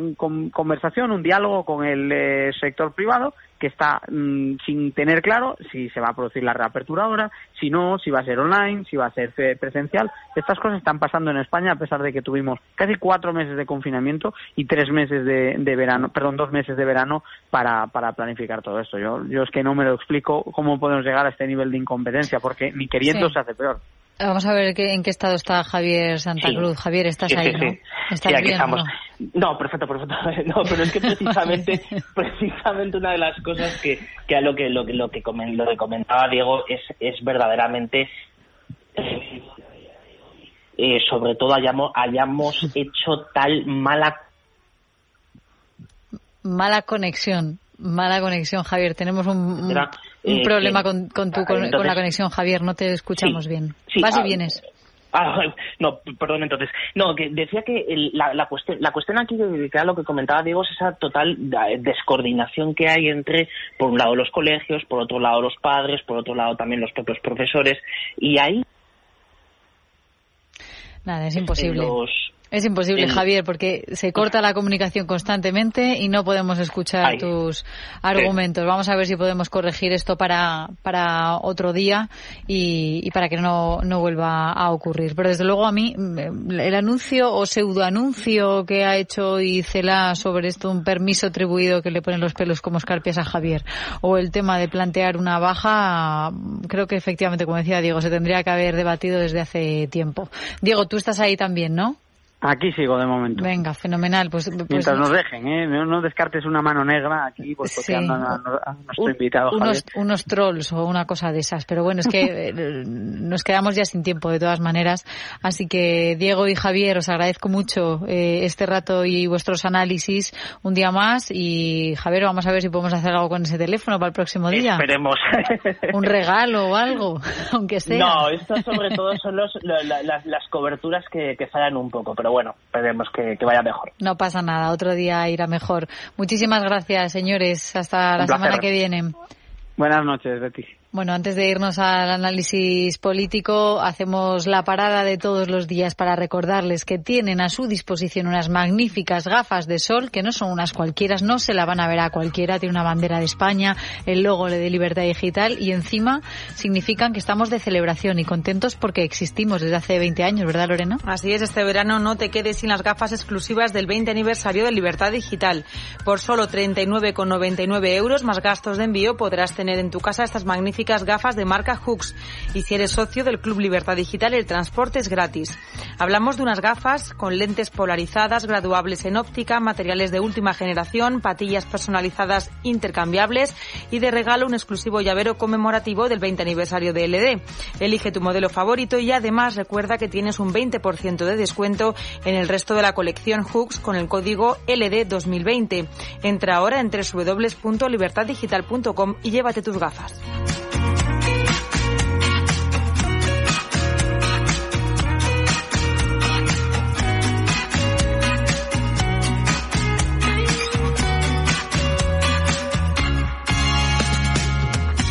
conversación, 0.52 1.10
un 1.10 1.22
diálogo 1.22 1.64
con 1.64 1.84
el 1.84 2.54
sector 2.60 2.92
privado 2.92 3.34
que 3.60 3.68
está 3.68 4.00
mm, 4.10 4.56
sin 4.64 4.92
tener 4.92 5.22
claro 5.22 5.56
si 5.70 5.88
se 5.90 6.00
va 6.00 6.08
a 6.08 6.14
producir 6.14 6.42
la 6.42 6.54
reapertura 6.54 7.04
ahora, 7.04 7.30
si 7.60 7.70
no, 7.70 7.98
si 7.98 8.10
va 8.10 8.20
a 8.20 8.24
ser 8.24 8.38
online, 8.38 8.84
si 8.86 8.96
va 8.96 9.06
a 9.06 9.12
ser 9.12 9.32
presencial. 9.58 10.10
Estas 10.34 10.58
cosas 10.58 10.78
están 10.78 10.98
pasando 10.98 11.30
en 11.30 11.36
España 11.36 11.72
a 11.72 11.76
pesar 11.76 12.02
de 12.02 12.12
que 12.12 12.22
tuvimos 12.22 12.58
casi 12.74 12.96
cuatro 12.96 13.32
meses 13.32 13.56
de 13.56 13.66
confinamiento 13.66 14.34
y 14.56 14.64
tres 14.64 14.90
meses 14.90 15.24
de, 15.24 15.76
verano, 15.76 16.08
perdón, 16.08 16.36
dos 16.36 16.50
meses 16.50 16.76
de 16.76 16.84
verano 16.84 17.22
para, 17.50 17.86
para 17.88 18.12
planificar 18.12 18.62
todo 18.62 18.80
esto. 18.80 18.98
Yo, 18.98 19.24
yo 19.26 19.42
es 19.42 19.50
que 19.50 19.62
no 19.62 19.74
me 19.74 19.84
lo 19.84 19.94
explico 19.94 20.42
cómo 20.42 20.80
podemos 20.80 21.04
llegar 21.04 21.26
a 21.26 21.30
este 21.30 21.46
nivel 21.46 21.70
de 21.70 21.76
incompetencia 21.76 22.40
porque 22.40 22.72
ni 22.72 22.88
queriendo 22.88 23.28
se 23.28 23.38
hace 23.38 23.54
peor. 23.54 23.80
Vamos 24.20 24.44
a 24.44 24.52
ver 24.52 24.78
en 24.78 25.02
qué 25.02 25.10
estado 25.10 25.34
está 25.34 25.64
Javier 25.64 26.20
Santa 26.20 26.48
Cruz. 26.48 26.76
Javier, 26.76 27.06
estás 27.06 27.34
ahí, 27.34 27.52
¿no? 27.52 27.72
¿Estás 28.10 28.34
aquí 28.34 28.50
estamos. 28.50 28.84
No? 29.32 29.56
perfecto, 29.56 29.86
perfecto. 29.86 30.14
No, 30.44 30.62
pero 30.68 30.82
es 30.82 30.92
que 30.92 31.00
precisamente, 31.00 31.80
precisamente 32.14 32.98
una 32.98 33.12
de 33.12 33.18
las 33.18 33.40
cosas 33.42 33.80
que, 33.80 33.98
que 34.26 34.36
a 34.36 34.42
lo 34.42 34.54
que 34.54 34.68
lo 34.68 34.84
que 34.84 34.92
lo 34.92 35.08
que, 35.10 35.22
comentaba 35.22 36.28
Diego 36.28 36.64
es, 36.68 36.80
es 37.00 37.24
verdaderamente 37.24 38.10
eh, 40.76 40.98
sobre 41.08 41.34
todo 41.36 41.54
hayamos 41.54 41.92
hayamos 41.94 42.70
hecho 42.74 43.26
tal 43.32 43.64
mala 43.66 44.20
mala 46.42 46.82
conexión 46.82 47.58
mala 47.78 48.20
conexión 48.20 48.64
Javier 48.64 48.94
tenemos 48.94 49.26
un, 49.26 49.36
un 49.36 49.74
eh, 50.24 50.42
problema 50.42 50.82
con, 50.82 51.08
con, 51.08 51.30
tu, 51.30 51.44
con, 51.44 51.70
la 51.70 51.94
conexión, 51.94 52.28
Javier, 52.28 52.62
no 52.62 52.74
te 52.74 52.92
escuchamos 52.92 53.48
bien. 53.48 53.74
Vas 54.00 54.16
y 54.16 54.20
ah, 54.20 54.22
vienes. 54.22 54.62
Ah, 55.12 55.40
no, 55.78 56.00
perdón, 56.18 56.42
entonces. 56.42 56.68
No, 56.94 57.14
que 57.14 57.30
decía 57.30 57.62
que 57.62 57.84
la, 58.12 58.34
la, 58.34 58.46
cuestión, 58.46 58.78
la 58.80 58.92
cuestión 58.92 59.18
aquí, 59.18 59.36
que 59.36 59.70
era 59.72 59.84
lo 59.84 59.94
que 59.94 60.04
comentaba 60.04 60.42
Diego, 60.42 60.62
es 60.62 60.70
esa 60.70 60.92
total 60.92 61.36
descoordinación 61.78 62.74
que 62.74 62.88
hay 62.88 63.08
entre, 63.08 63.48
por 63.78 63.90
un 63.90 63.98
lado, 63.98 64.14
los 64.14 64.30
colegios, 64.30 64.84
por 64.86 65.00
otro 65.00 65.18
lado, 65.18 65.40
los 65.40 65.56
padres, 65.60 66.02
por 66.02 66.18
otro 66.18 66.34
lado, 66.34 66.56
también 66.56 66.80
los 66.80 66.92
propios 66.92 67.18
profesores. 67.20 67.78
Y 68.16 68.38
ahí. 68.38 68.62
Nada, 71.04 71.26
es 71.26 71.36
imposible. 71.36 71.82
Es 72.50 72.64
imposible, 72.64 73.06
Javier, 73.06 73.44
porque 73.44 73.84
se 73.92 74.12
corta 74.12 74.40
la 74.40 74.54
comunicación 74.54 75.06
constantemente 75.06 75.98
y 75.98 76.08
no 76.08 76.24
podemos 76.24 76.58
escuchar 76.58 77.16
tus 77.16 77.64
argumentos. 78.02 78.66
Vamos 78.66 78.88
a 78.88 78.96
ver 78.96 79.06
si 79.06 79.14
podemos 79.14 79.48
corregir 79.48 79.92
esto 79.92 80.16
para, 80.16 80.68
para 80.82 81.36
otro 81.36 81.72
día 81.72 82.08
y, 82.48 83.08
para 83.12 83.28
que 83.28 83.36
no, 83.36 83.82
no 83.82 84.00
vuelva 84.00 84.50
a 84.50 84.70
ocurrir. 84.72 85.14
Pero 85.14 85.28
desde 85.28 85.44
luego 85.44 85.64
a 85.64 85.70
mí 85.70 85.94
mm, 85.96 86.50
el 86.50 86.74
anuncio 86.74 87.32
o 87.32 87.46
pseudoanuncio 87.46 88.66
que 88.66 88.84
ha 88.84 88.96
hecho 88.96 89.40
Icela 89.40 90.16
sobre 90.16 90.48
esto, 90.48 90.72
un 90.72 90.82
permiso 90.82 91.28
atribuido 91.28 91.82
que 91.82 91.92
le 91.92 92.02
ponen 92.02 92.20
los 92.20 92.34
pelos 92.34 92.60
como 92.60 92.78
escarpias 92.78 93.18
a 93.18 93.24
Javier, 93.24 93.64
o 94.00 94.16
el 94.16 94.32
tema 94.32 94.58
de 94.58 94.68
plantear 94.68 95.16
una 95.16 95.38
baja, 95.38 96.32
creo 96.66 96.88
que 96.88 96.96
efectivamente, 96.96 97.44
como 97.44 97.58
decía 97.58 97.80
Diego, 97.80 98.00
se 98.00 98.10
tendría 98.10 98.42
que 98.42 98.50
haber 98.50 98.74
debatido 98.74 99.20
desde 99.20 99.38
hace 99.38 99.86
tiempo. 99.86 100.28
Diego, 100.60 100.86
tú 100.86 100.96
estás 100.96 101.20
ahí 101.20 101.36
también, 101.36 101.76
¿no? 101.76 101.96
Aquí 102.42 102.72
sigo 102.72 102.96
de 102.96 103.04
momento. 103.04 103.44
Venga, 103.44 103.74
fenomenal. 103.74 104.30
Pues, 104.30 104.48
pues 104.48 104.70
Mientras 104.70 104.98
nos 104.98 105.10
dejen, 105.10 105.46
¿eh? 105.46 105.66
No, 105.66 106.00
descartes 106.00 106.46
una 106.46 106.62
mano 106.62 106.86
negra 106.86 107.26
aquí, 107.26 107.54
pues 107.54 107.74
porque 107.76 107.94
a, 107.94 108.00
nuestro 108.02 109.10
invitado. 109.10 109.50
Unos, 109.52 109.84
unos, 109.94 110.24
trolls 110.24 110.72
o 110.72 110.86
una 110.86 111.04
cosa 111.04 111.32
de 111.32 111.40
esas. 111.40 111.66
Pero 111.66 111.84
bueno, 111.84 112.00
es 112.00 112.08
que 112.08 112.48
eh, 112.48 112.84
nos 112.86 113.44
quedamos 113.44 113.76
ya 113.76 113.84
sin 113.84 114.02
tiempo 114.02 114.30
de 114.30 114.38
todas 114.38 114.58
maneras. 114.58 115.04
Así 115.42 115.68
que, 115.68 116.16
Diego 116.18 116.48
y 116.48 116.54
Javier, 116.54 116.96
os 116.96 117.10
agradezco 117.10 117.50
mucho 117.50 118.06
eh, 118.06 118.40
este 118.44 118.64
rato 118.64 119.04
y 119.04 119.26
vuestros 119.26 119.66
análisis 119.66 120.32
un 120.62 120.72
día 120.72 120.90
más. 120.90 121.30
Y, 121.30 121.94
Javier, 121.96 122.24
vamos 122.24 122.46
a 122.46 122.52
ver 122.52 122.62
si 122.62 122.70
podemos 122.70 122.94
hacer 122.94 123.12
algo 123.12 123.28
con 123.28 123.42
ese 123.42 123.58
teléfono 123.58 123.98
para 123.98 124.08
el 124.08 124.14
próximo 124.14 124.48
día. 124.48 124.72
Esperemos. 124.72 125.16
Un 125.92 126.04
regalo 126.04 126.68
o 126.68 126.74
algo, 126.76 127.20
aunque 127.52 127.80
sea. 127.80 127.98
No, 127.98 128.30
esto 128.30 128.56
sobre 128.62 128.94
todo 128.96 129.14
son 129.18 129.36
los, 129.36 129.52
las, 129.62 130.24
las 130.24 130.48
coberturas 130.48 131.04
que, 131.12 131.36
que 131.36 131.46
fallan 131.46 131.76
un 131.76 131.90
poco. 131.90 132.14
Pero 132.14 132.29
bueno, 132.30 132.54
esperemos 132.66 133.08
que, 133.14 133.36
vaya 133.44 133.62
mejor. 133.62 133.92
No 134.00 134.16
pasa 134.16 134.42
nada, 134.42 134.70
otro 134.70 134.94
día 134.94 135.28
irá 135.28 135.46
mejor. 135.46 135.86
Muchísimas 136.16 136.62
gracias, 136.62 137.12
señores. 137.12 137.74
Hasta 137.76 138.16
la 138.16 138.26
semana 138.26 138.58
que 138.58 138.70
viene. 138.70 139.12
Buenas 139.76 140.04
noches, 140.04 140.40
Betty. 140.40 140.79
Bueno, 140.92 141.12
antes 141.12 141.36
de 141.36 141.48
irnos 141.48 141.78
al 141.78 142.10
análisis 142.10 142.98
político, 142.98 143.80
hacemos 143.80 144.48
la 144.48 144.64
parada 144.64 145.04
de 145.04 145.18
todos 145.18 145.48
los 145.48 145.68
días 145.68 145.94
para 145.94 146.16
recordarles 146.16 146.84
que 146.84 146.98
tienen 146.98 147.40
a 147.40 147.48
su 147.48 147.68
disposición 147.68 148.26
unas 148.26 148.48
magníficas 148.48 149.24
gafas 149.28 149.68
de 149.68 149.78
sol, 149.78 150.10
que 150.10 150.24
no 150.24 150.32
son 150.32 150.50
unas 150.50 150.72
cualquiera, 150.72 151.14
no 151.22 151.38
se 151.38 151.54
la 151.54 151.64
van 151.64 151.78
a 151.78 151.86
ver 151.86 152.00
a 152.00 152.10
cualquiera, 152.10 152.58
tiene 152.58 152.72
una 152.72 152.82
bandera 152.82 153.20
de 153.20 153.26
España, 153.26 153.76
el 154.04 154.24
logo 154.24 154.50
de 154.50 154.68
Libertad 154.68 155.02
Digital 155.02 155.58
y 155.60 155.70
encima 155.70 156.22
significan 156.56 157.12
que 157.12 157.20
estamos 157.20 157.50
de 157.50 157.60
celebración 157.60 158.18
y 158.18 158.24
contentos 158.24 158.74
porque 158.74 159.04
existimos 159.04 159.60
desde 159.60 159.76
hace 159.76 160.00
20 160.00 160.24
años, 160.24 160.46
¿verdad 160.46 160.70
Lorena? 160.70 160.98
Así 161.06 161.32
es, 161.32 161.40
este 161.40 161.62
verano 161.62 162.00
no 162.00 162.16
te 162.16 162.30
quedes 162.30 162.56
sin 162.56 162.68
las 162.68 162.82
gafas 162.82 163.12
exclusivas 163.12 163.72
del 163.72 163.86
20 163.86 164.10
aniversario 164.10 164.64
de 164.64 164.72
Libertad 164.72 165.12
Digital. 165.12 165.64
Por 166.04 166.18
solo 166.18 166.48
39,99 166.48 167.94
euros 167.94 168.24
más 168.24 168.40
gastos 168.40 168.76
de 168.76 168.84
envío 168.84 169.16
podrás 169.16 169.54
tener 169.54 169.78
en 169.78 169.92
tu 169.92 170.00
casa 170.00 170.24
estas 170.24 170.44
magníficas 170.44 170.79
gafas 170.84 171.36
de 171.36 171.44
marca 171.44 171.76
Hooks. 171.76 172.14
Y 172.54 172.62
si 172.62 172.74
eres 172.74 172.92
socio 172.92 173.24
del 173.24 173.40
Club 173.40 173.60
Libertad 173.60 173.96
Digital, 173.96 174.34
el 174.34 174.46
transporte 174.46 174.98
es 174.98 175.08
gratis. 175.08 175.58
Hablamos 175.98 176.36
de 176.36 176.42
unas 176.42 176.60
gafas 176.60 177.12
con 177.14 177.38
lentes 177.38 177.70
polarizadas, 177.70 178.46
graduables 178.46 179.04
en 179.04 179.16
óptica, 179.16 179.60
materiales 179.60 180.10
de 180.10 180.20
última 180.20 180.54
generación, 180.54 181.20
patillas 181.20 181.66
personalizadas 181.66 182.50
intercambiables 182.62 183.54
y 183.90 183.98
de 183.98 184.10
regalo 184.10 184.46
un 184.46 184.54
exclusivo 184.54 185.00
llavero 185.00 185.36
conmemorativo 185.36 186.08
del 186.08 186.18
20 186.18 186.42
aniversario 186.42 186.92
de 186.92 187.08
LD. 187.08 187.40
Elige 187.80 188.12
tu 188.12 188.20
modelo 188.20 188.48
favorito 188.48 188.98
y 188.98 189.12
además 189.12 189.56
recuerda 189.56 189.98
que 189.98 190.08
tienes 190.08 190.40
un 190.40 190.52
20% 190.52 191.24
de 191.24 191.36
descuento 191.36 191.94
en 192.24 192.34
el 192.34 192.48
resto 192.48 192.74
de 192.74 192.82
la 192.82 192.94
colección 192.94 193.42
Hooks 193.42 193.80
con 193.80 193.96
el 193.96 194.08
código 194.08 194.56
LD 194.66 195.06
2020. 195.06 195.86
Entra 196.22 196.56
ahora 196.56 196.80
en 196.80 196.90
www.libertaddigital.com 196.90 199.16
y 199.22 199.30
llévate 199.30 199.62
tus 199.62 199.78
gafas. 199.78 200.20